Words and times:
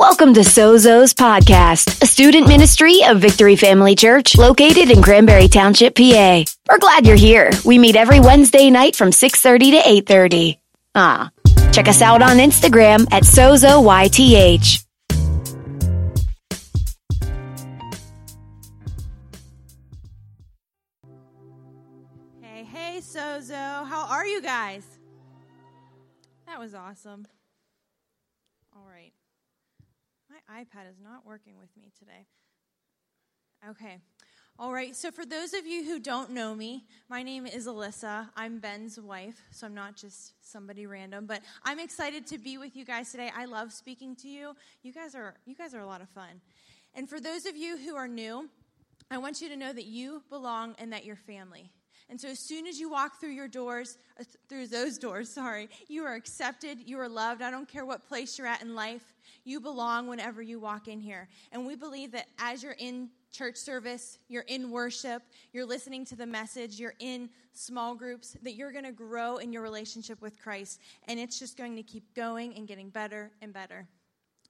Welcome 0.00 0.32
to 0.32 0.40
Sozo's 0.40 1.12
Podcast, 1.12 2.02
a 2.02 2.06
student 2.06 2.48
ministry 2.48 3.04
of 3.04 3.20
Victory 3.20 3.54
Family 3.54 3.94
Church 3.94 4.34
located 4.34 4.90
in 4.90 5.02
Cranberry 5.02 5.46
Township, 5.46 5.94
PA. 5.94 6.42
We're 6.70 6.78
glad 6.78 7.06
you're 7.06 7.16
here. 7.16 7.50
We 7.66 7.76
meet 7.78 7.96
every 7.96 8.18
Wednesday 8.18 8.70
night 8.70 8.96
from 8.96 9.10
6.30 9.10 9.58
to 10.06 10.12
8.30. 10.14 10.58
Ah, 10.94 11.30
check 11.70 11.86
us 11.86 12.00
out 12.00 12.22
on 12.22 12.38
Instagram 12.38 13.06
at 13.12 13.24
SozoYTH. 13.24 14.86
Hey, 22.40 22.64
hey, 22.64 23.00
Sozo. 23.02 23.86
How 23.86 24.06
are 24.08 24.24
you 24.24 24.40
guys? 24.40 24.86
That 26.46 26.58
was 26.58 26.74
awesome. 26.74 27.26
All 28.74 28.86
right. 28.90 29.12
My 30.30 30.39
iPad 30.50 30.90
is 30.90 30.98
not 31.02 31.24
working 31.24 31.56
with 31.58 31.68
me 31.76 31.92
today. 31.98 32.26
Okay. 33.68 33.98
All 34.58 34.72
right. 34.72 34.96
So, 34.96 35.10
for 35.10 35.24
those 35.24 35.54
of 35.54 35.66
you 35.66 35.84
who 35.84 36.00
don't 36.00 36.30
know 36.32 36.54
me, 36.54 36.84
my 37.08 37.22
name 37.22 37.46
is 37.46 37.66
Alyssa. 37.66 38.28
I'm 38.36 38.58
Ben's 38.58 38.98
wife, 38.98 39.40
so 39.52 39.66
I'm 39.66 39.74
not 39.74 39.96
just 39.96 40.32
somebody 40.42 40.86
random, 40.86 41.26
but 41.26 41.40
I'm 41.64 41.78
excited 41.78 42.26
to 42.26 42.38
be 42.38 42.58
with 42.58 42.76
you 42.76 42.84
guys 42.84 43.10
today. 43.10 43.30
I 43.34 43.44
love 43.44 43.72
speaking 43.72 44.16
to 44.16 44.28
you. 44.28 44.54
You 44.82 44.92
guys 44.92 45.14
are 45.14 45.34
you 45.46 45.54
guys 45.54 45.74
are 45.74 45.80
a 45.80 45.86
lot 45.86 46.00
of 46.02 46.08
fun. 46.10 46.40
And 46.94 47.08
for 47.08 47.20
those 47.20 47.46
of 47.46 47.56
you 47.56 47.78
who 47.78 47.94
are 47.94 48.08
new, 48.08 48.50
I 49.10 49.18
want 49.18 49.40
you 49.40 49.48
to 49.48 49.56
know 49.56 49.72
that 49.72 49.86
you 49.86 50.22
belong 50.28 50.74
and 50.78 50.92
that 50.92 51.04
you're 51.04 51.16
family. 51.16 51.70
And 52.10 52.20
so, 52.20 52.28
as 52.28 52.40
soon 52.40 52.66
as 52.66 52.80
you 52.80 52.90
walk 52.90 53.20
through 53.20 53.30
your 53.30 53.46
doors, 53.46 53.96
uh, 54.18 54.24
through 54.48 54.66
those 54.66 54.98
doors, 54.98 55.30
sorry, 55.32 55.68
you 55.86 56.04
are 56.04 56.14
accepted, 56.14 56.80
you 56.84 56.98
are 56.98 57.08
loved. 57.08 57.40
I 57.40 57.52
don't 57.52 57.68
care 57.68 57.86
what 57.86 58.06
place 58.06 58.36
you're 58.36 58.48
at 58.48 58.62
in 58.62 58.74
life, 58.74 59.14
you 59.44 59.60
belong 59.60 60.08
whenever 60.08 60.42
you 60.42 60.58
walk 60.58 60.88
in 60.88 61.00
here. 61.00 61.28
And 61.52 61.64
we 61.64 61.76
believe 61.76 62.10
that 62.12 62.26
as 62.38 62.64
you're 62.64 62.76
in 62.78 63.10
church 63.30 63.56
service, 63.56 64.18
you're 64.28 64.42
in 64.48 64.72
worship, 64.72 65.22
you're 65.52 65.64
listening 65.64 66.04
to 66.06 66.16
the 66.16 66.26
message, 66.26 66.80
you're 66.80 66.94
in 66.98 67.30
small 67.52 67.94
groups, 67.94 68.36
that 68.42 68.54
you're 68.54 68.72
going 68.72 68.84
to 68.84 68.92
grow 68.92 69.36
in 69.36 69.52
your 69.52 69.62
relationship 69.62 70.20
with 70.20 70.36
Christ. 70.42 70.80
And 71.06 71.20
it's 71.20 71.38
just 71.38 71.56
going 71.56 71.76
to 71.76 71.82
keep 71.84 72.12
going 72.14 72.56
and 72.56 72.66
getting 72.66 72.90
better 72.90 73.30
and 73.40 73.52
better. 73.52 73.86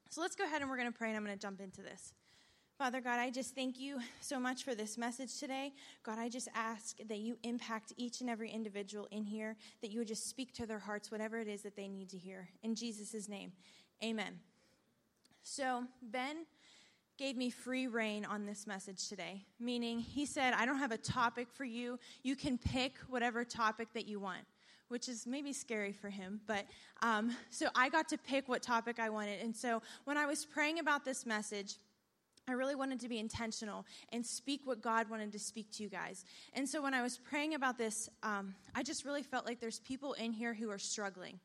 So, 0.09 0.23
let's 0.23 0.35
go 0.35 0.45
ahead 0.45 0.63
and 0.63 0.71
we're 0.71 0.79
going 0.79 0.91
to 0.91 0.99
pray, 0.99 1.09
and 1.09 1.17
I'm 1.17 1.25
going 1.25 1.37
to 1.37 1.41
jump 1.41 1.61
into 1.61 1.83
this. 1.83 2.15
Father 2.81 3.03
God, 3.03 3.19
I 3.19 3.29
just 3.29 3.55
thank 3.55 3.79
you 3.79 3.99
so 4.23 4.41
much 4.41 4.65
for 4.65 4.75
this 4.75 4.97
message 4.97 5.39
today. 5.39 5.75
God, 6.03 6.19
I 6.19 6.31
just 6.31 6.49
ask 6.55 6.97
that 7.11 7.19
you 7.19 7.37
impact 7.43 7.93
each 7.99 8.23
and 8.23 8.31
every 8.31 8.51
individual 8.51 9.07
in 9.11 9.23
here, 9.23 9.55
that 9.83 9.91
you 9.91 9.99
would 9.99 10.09
just 10.09 10.31
speak 10.31 10.55
to 10.55 10.65
their 10.65 10.79
hearts, 10.79 11.11
whatever 11.11 11.39
it 11.39 11.47
is 11.47 11.61
that 11.61 11.77
they 11.77 11.89
need 11.89 12.09
to 12.09 12.17
hear. 12.17 12.49
In 12.63 12.75
Jesus' 12.75 13.29
name, 13.29 13.53
amen. 14.03 14.41
So, 15.43 15.85
Ben 16.01 16.47
gave 17.19 17.37
me 17.37 17.51
free 17.51 17.87
rein 17.87 18.25
on 18.25 18.47
this 18.47 18.67
message 18.67 19.11
today, 19.11 19.45
meaning 19.59 19.99
he 19.99 20.25
said, 20.25 20.55
I 20.55 20.65
don't 20.65 20.79
have 20.79 20.91
a 20.91 20.97
topic 20.97 21.49
for 21.53 21.67
you. 21.67 21.99
You 22.23 22.35
can 22.35 22.57
pick 22.57 22.95
whatever 23.11 23.45
topic 23.45 23.89
that 23.93 24.07
you 24.07 24.21
want 24.21 24.47
which 24.89 25.09
is 25.09 25.25
maybe 25.25 25.53
scary 25.53 25.93
for 25.93 26.09
him. 26.09 26.41
But 26.49 26.67
um, 27.01 27.37
so 27.51 27.69
I 27.77 27.89
got 27.89 28.09
to 28.09 28.19
pick 28.19 28.49
what 28.49 28.61
topic 28.61 28.99
I 28.99 29.09
wanted. 29.09 29.41
And 29.41 29.55
so 29.55 29.83
when 30.05 30.17
I 30.17 30.27
was 30.27 30.45
praying 30.45 30.81
about 30.81 31.05
this 31.05 31.25
message, 31.25 31.77
I 32.51 32.55
really 32.55 32.75
wanted 32.75 33.01
to 33.01 33.09
be 33.09 33.19
intentional 33.19 33.87
and 34.13 34.27
speak 34.27 34.63
what 34.65 34.83
God 34.83 35.09
wanted 35.09 35.31
to 35.33 35.39
speak 35.39 35.71
to 35.75 35.83
you 35.85 35.89
guys. 35.89 36.25
And 36.53 36.69
so 36.69 36.83
when 36.83 36.95
I 36.95 37.03
was 37.03 37.17
praying 37.17 37.55
about 37.55 37.79
this, 37.79 38.09
um, 38.23 38.55
I 38.75 38.83
just 38.83 39.05
really 39.05 39.23
felt 39.23 39.47
like 39.47 39.61
there's 39.61 39.79
people 39.81 40.15
in 40.15 40.33
here 40.33 40.53
who 40.53 40.69
are 40.71 40.79
struggling, 40.79 41.39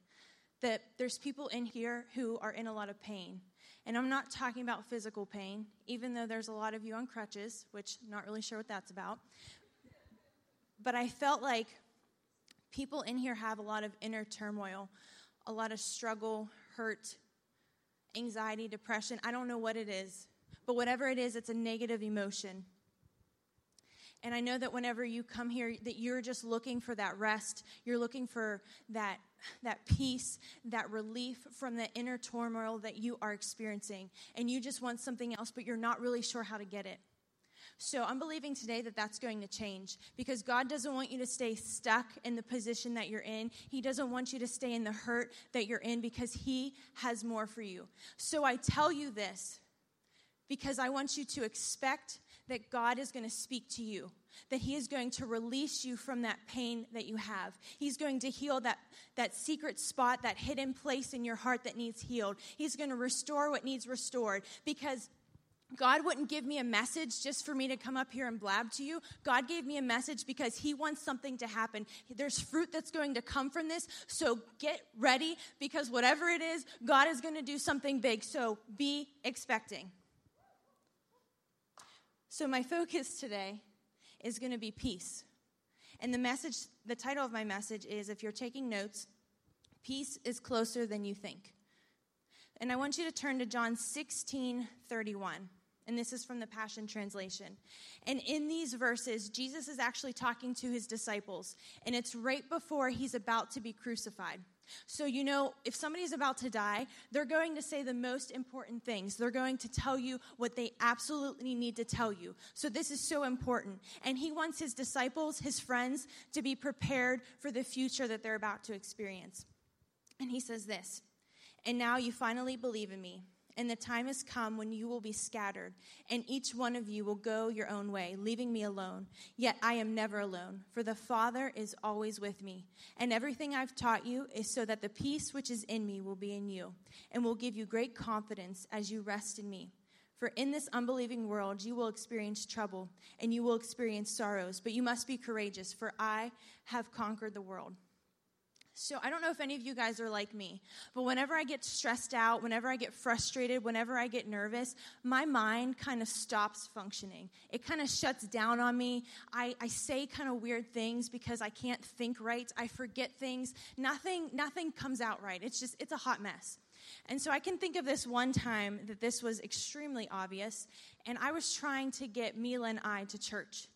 that 0.61 0.81
there's 0.97 1.19
people 1.19 1.47
in 1.49 1.65
here 1.65 2.05
who 2.15 2.39
are 2.39 2.51
in 2.51 2.65
a 2.65 2.73
lot 2.73 2.89
of 2.89 2.99
pain. 3.01 3.41
And 3.85 3.95
I'm 3.95 4.09
not 4.09 4.31
talking 4.31 4.63
about 4.63 4.83
physical 4.85 5.27
pain, 5.27 5.67
even 5.85 6.15
though 6.15 6.25
there's 6.25 6.47
a 6.47 6.53
lot 6.53 6.73
of 6.73 6.83
you 6.83 6.95
on 6.95 7.05
crutches, 7.05 7.67
which 7.71 7.99
I'm 8.03 8.09
not 8.09 8.25
really 8.25 8.41
sure 8.41 8.57
what 8.57 8.67
that's 8.67 8.89
about. 8.89 9.19
But 10.81 10.95
I 10.95 11.07
felt 11.07 11.43
like 11.43 11.67
people 12.71 13.01
in 13.03 13.17
here 13.17 13.35
have 13.35 13.59
a 13.59 13.61
lot 13.61 13.83
of 13.83 13.95
inner 14.01 14.25
turmoil, 14.25 14.89
a 15.45 15.51
lot 15.53 15.71
of 15.71 15.79
struggle, 15.79 16.49
hurt, 16.75 17.15
anxiety, 18.17 18.67
depression. 18.67 19.19
I 19.23 19.31
don't 19.31 19.47
know 19.47 19.59
what 19.59 19.75
it 19.75 19.87
is 19.87 20.27
but 20.65 20.75
whatever 20.75 21.07
it 21.07 21.17
is, 21.17 21.35
it's 21.35 21.49
a 21.49 21.53
negative 21.53 22.03
emotion. 22.03 22.65
And 24.25 24.33
I 24.33 24.39
know 24.39 24.57
that 24.57 24.73
whenever 24.73 25.05
you 25.05 25.21
come 25.21 25.51
here, 25.51 25.75
that 25.83 25.99
you're 25.99 26.21
just 26.21 26.43
looking 26.43 26.81
for 26.81 26.95
that 26.95 27.15
rest. 27.19 27.63
You're 27.83 27.99
looking 27.99 28.25
for 28.25 28.63
that, 28.89 29.17
that 29.61 29.85
peace, 29.85 30.39
that 30.65 30.89
relief 30.89 31.45
from 31.51 31.75
the 31.75 31.87
inner 31.93 32.17
turmoil 32.17 32.79
that 32.79 32.97
you 32.97 33.19
are 33.21 33.33
experiencing. 33.33 34.09
And 34.33 34.49
you 34.49 34.59
just 34.59 34.81
want 34.81 34.99
something 34.99 35.35
else, 35.35 35.51
but 35.51 35.63
you're 35.63 35.77
not 35.77 36.01
really 36.01 36.23
sure 36.23 36.41
how 36.41 36.57
to 36.57 36.65
get 36.65 36.87
it. 36.87 36.97
So 37.77 38.03
I'm 38.03 38.17
believing 38.17 38.55
today 38.55 38.81
that 38.81 38.95
that's 38.95 39.19
going 39.19 39.41
to 39.41 39.47
change 39.47 39.97
because 40.17 40.41
God 40.41 40.69
doesn't 40.69 40.93
want 40.93 41.11
you 41.11 41.19
to 41.19 41.27
stay 41.27 41.55
stuck 41.55 42.05
in 42.23 42.35
the 42.35 42.43
position 42.43 42.93
that 42.95 43.09
you're 43.09 43.21
in. 43.21 43.51
He 43.69 43.81
doesn't 43.81 44.09
want 44.09 44.33
you 44.33 44.39
to 44.39 44.47
stay 44.47 44.73
in 44.73 44.83
the 44.83 44.91
hurt 44.91 45.33
that 45.51 45.67
you're 45.67 45.79
in 45.79 46.01
because 46.01 46.33
He 46.33 46.73
has 46.95 47.23
more 47.23 47.45
for 47.45 47.61
you. 47.61 47.87
So 48.17 48.43
I 48.43 48.55
tell 48.55 48.91
you 48.91 49.11
this 49.11 49.59
because 50.47 50.79
I 50.79 50.89
want 50.89 51.17
you 51.17 51.25
to 51.25 51.43
expect 51.43 52.19
that 52.47 52.69
God 52.69 52.99
is 52.99 53.11
going 53.11 53.25
to 53.25 53.31
speak 53.31 53.69
to 53.71 53.83
you, 53.83 54.11
that 54.49 54.59
He 54.61 54.75
is 54.75 54.87
going 54.87 55.11
to 55.11 55.25
release 55.25 55.83
you 55.83 55.97
from 55.97 56.21
that 56.21 56.37
pain 56.47 56.85
that 56.93 57.05
you 57.05 57.15
have. 57.15 57.57
He's 57.79 57.97
going 57.97 58.19
to 58.19 58.29
heal 58.29 58.59
that, 58.61 58.77
that 59.15 59.33
secret 59.33 59.79
spot, 59.79 60.21
that 60.23 60.37
hidden 60.37 60.73
place 60.73 61.13
in 61.13 61.25
your 61.25 61.35
heart 61.35 61.63
that 61.63 61.77
needs 61.77 62.01
healed. 62.01 62.37
He's 62.57 62.75
going 62.75 62.89
to 62.89 62.95
restore 62.95 63.49
what 63.49 63.63
needs 63.63 63.87
restored 63.87 64.43
because 64.65 65.09
God 65.75 66.05
wouldn't 66.05 66.29
give 66.29 66.45
me 66.45 66.59
a 66.59 66.63
message 66.63 67.23
just 67.23 67.45
for 67.45 67.55
me 67.55 67.67
to 67.67 67.75
come 67.75 67.97
up 67.97 68.11
here 68.11 68.27
and 68.27 68.39
blab 68.39 68.71
to 68.73 68.83
you. 68.83 69.01
God 69.23 69.47
gave 69.47 69.65
me 69.65 69.77
a 69.77 69.81
message 69.81 70.25
because 70.25 70.55
He 70.55 70.73
wants 70.73 71.01
something 71.01 71.37
to 71.39 71.47
happen. 71.47 71.87
There's 72.15 72.39
fruit 72.39 72.71
that's 72.71 72.91
going 72.91 73.15
to 73.15 73.21
come 73.21 73.49
from 73.49 73.67
this. 73.67 73.87
So 74.07 74.39
get 74.59 74.81
ready 74.97 75.35
because 75.59 75.89
whatever 75.89 76.29
it 76.29 76.41
is, 76.41 76.65
God 76.85 77.07
is 77.07 77.19
going 77.19 77.35
to 77.35 77.41
do 77.41 77.57
something 77.57 77.99
big. 77.99 78.23
So 78.23 78.59
be 78.77 79.07
expecting. 79.23 79.91
So, 82.37 82.49
my 82.49 82.63
focus 82.63 83.17
today 83.17 83.61
is 84.21 84.39
going 84.39 84.51
to 84.51 84.57
be 84.57 84.69
peace. 84.69 85.23
And 86.01 86.13
the 86.13 86.17
message, 86.17 86.57
the 86.85 86.93
title 86.93 87.23
of 87.23 87.31
my 87.31 87.45
message 87.45 87.85
is 87.85 88.09
if 88.09 88.21
you're 88.21 88.33
taking 88.33 88.67
notes, 88.67 89.07
peace 89.85 90.19
is 90.25 90.41
closer 90.41 90.85
than 90.85 91.05
you 91.05 91.15
think. 91.15 91.53
And 92.59 92.73
I 92.73 92.75
want 92.75 92.97
you 92.97 93.05
to 93.05 93.11
turn 93.13 93.39
to 93.39 93.45
John 93.45 93.77
16 93.77 94.67
31. 94.89 95.47
And 95.87 95.97
this 95.97 96.11
is 96.11 96.25
from 96.25 96.41
the 96.41 96.47
Passion 96.47 96.87
Translation. 96.87 97.55
And 98.05 98.19
in 98.27 98.49
these 98.49 98.73
verses, 98.73 99.29
Jesus 99.29 99.69
is 99.69 99.79
actually 99.79 100.11
talking 100.11 100.53
to 100.55 100.69
his 100.69 100.87
disciples. 100.87 101.55
And 101.85 101.95
it's 101.95 102.15
right 102.15 102.43
before 102.49 102.89
he's 102.89 103.15
about 103.15 103.51
to 103.51 103.61
be 103.61 103.71
crucified. 103.71 104.41
So, 104.87 105.05
you 105.05 105.23
know, 105.23 105.53
if 105.63 105.75
somebody's 105.75 106.11
about 106.11 106.37
to 106.39 106.49
die, 106.49 106.87
they're 107.11 107.25
going 107.25 107.55
to 107.55 107.61
say 107.61 107.83
the 107.83 107.93
most 107.93 108.31
important 108.31 108.83
things. 108.83 109.15
They're 109.15 109.31
going 109.31 109.57
to 109.59 109.71
tell 109.71 109.97
you 109.97 110.19
what 110.37 110.55
they 110.55 110.71
absolutely 110.79 111.55
need 111.55 111.75
to 111.77 111.85
tell 111.85 112.11
you. 112.11 112.35
So, 112.53 112.69
this 112.69 112.91
is 112.91 112.99
so 112.99 113.23
important. 113.23 113.79
And 114.03 114.17
he 114.17 114.31
wants 114.31 114.59
his 114.59 114.73
disciples, 114.73 115.39
his 115.39 115.59
friends, 115.59 116.07
to 116.33 116.41
be 116.41 116.55
prepared 116.55 117.21
for 117.39 117.51
the 117.51 117.63
future 117.63 118.07
that 118.07 118.23
they're 118.23 118.35
about 118.35 118.63
to 118.65 118.73
experience. 118.73 119.45
And 120.19 120.29
he 120.29 120.39
says 120.39 120.65
this 120.65 121.01
And 121.65 121.77
now 121.77 121.97
you 121.97 122.11
finally 122.11 122.55
believe 122.55 122.91
in 122.91 123.01
me 123.01 123.23
and 123.57 123.69
the 123.69 123.75
time 123.75 124.07
has 124.07 124.23
come 124.23 124.57
when 124.57 124.71
you 124.71 124.87
will 124.87 125.01
be 125.01 125.11
scattered, 125.11 125.73
and 126.09 126.23
each 126.27 126.53
one 126.53 126.75
of 126.75 126.89
you 126.89 127.05
will 127.05 127.15
go 127.15 127.47
your 127.47 127.69
own 127.69 127.91
way, 127.91 128.15
leaving 128.17 128.51
me 128.51 128.63
alone. 128.63 129.07
Yet 129.37 129.57
I 129.61 129.73
am 129.73 129.95
never 129.95 130.19
alone, 130.19 130.63
for 130.71 130.83
the 130.83 130.95
Father 130.95 131.51
is 131.55 131.75
always 131.83 132.19
with 132.19 132.43
me. 132.43 132.65
And 132.97 133.13
everything 133.13 133.55
I've 133.55 133.75
taught 133.75 134.05
you 134.05 134.27
is 134.33 134.53
so 134.53 134.65
that 134.65 134.81
the 134.81 134.89
peace 134.89 135.33
which 135.33 135.49
is 135.49 135.63
in 135.63 135.85
me 135.85 136.01
will 136.01 136.15
be 136.15 136.35
in 136.35 136.49
you, 136.49 136.73
and 137.11 137.23
will 137.23 137.35
give 137.35 137.55
you 137.55 137.65
great 137.65 137.95
confidence 137.95 138.67
as 138.71 138.91
you 138.91 139.01
rest 139.01 139.39
in 139.39 139.49
me. 139.49 139.71
For 140.17 140.31
in 140.37 140.51
this 140.51 140.69
unbelieving 140.71 141.27
world 141.27 141.63
you 141.63 141.75
will 141.75 141.87
experience 141.87 142.45
trouble, 142.45 142.89
and 143.19 143.33
you 143.33 143.43
will 143.43 143.55
experience 143.55 144.09
sorrows, 144.09 144.59
but 144.59 144.73
you 144.73 144.81
must 144.81 145.07
be 145.07 145.17
courageous, 145.17 145.73
for 145.73 145.93
I 145.99 146.31
have 146.65 146.91
conquered 146.91 147.33
the 147.33 147.41
world. 147.41 147.75
So, 148.77 148.97
I 149.01 149.09
don't 149.09 149.21
know 149.21 149.31
if 149.31 149.39
any 149.39 149.55
of 149.55 149.61
you 149.61 149.73
guys 149.73 150.01
are 150.01 150.09
like 150.09 150.33
me, 150.33 150.61
but 150.93 151.03
whenever 151.03 151.33
I 151.33 151.45
get 151.45 151.63
stressed 151.63 152.13
out, 152.13 152.43
whenever 152.43 152.67
I 152.67 152.75
get 152.75 152.93
frustrated, 152.93 153.63
whenever 153.63 153.97
I 153.97 154.07
get 154.07 154.27
nervous, 154.27 154.75
my 155.01 155.23
mind 155.23 155.77
kind 155.77 156.01
of 156.01 156.09
stops 156.09 156.67
functioning. 156.73 157.29
It 157.51 157.65
kind 157.65 157.79
of 157.79 157.89
shuts 157.89 158.27
down 158.27 158.59
on 158.59 158.77
me. 158.77 159.05
I, 159.31 159.55
I 159.61 159.67
say 159.69 160.05
kind 160.05 160.29
of 160.29 160.41
weird 160.41 160.73
things 160.73 161.07
because 161.07 161.41
I 161.41 161.47
can't 161.47 161.81
think 161.83 162.19
right. 162.19 162.51
I 162.57 162.67
forget 162.67 163.13
things. 163.17 163.53
Nothing, 163.77 164.29
nothing 164.33 164.73
comes 164.73 164.99
out 164.99 165.23
right. 165.23 165.41
It's 165.41 165.61
just, 165.61 165.77
it's 165.79 165.93
a 165.93 165.97
hot 165.97 166.21
mess. 166.21 166.59
And 167.05 167.21
so 167.21 167.31
I 167.31 167.39
can 167.39 167.57
think 167.57 167.77
of 167.77 167.85
this 167.85 168.05
one 168.05 168.33
time 168.33 168.81
that 168.87 168.99
this 168.99 169.23
was 169.23 169.39
extremely 169.39 170.09
obvious, 170.11 170.67
and 171.05 171.17
I 171.19 171.31
was 171.31 171.53
trying 171.53 171.91
to 171.91 172.07
get 172.07 172.37
Mila 172.37 172.67
and 172.67 172.81
I 172.83 173.05
to 173.05 173.17
church. 173.17 173.69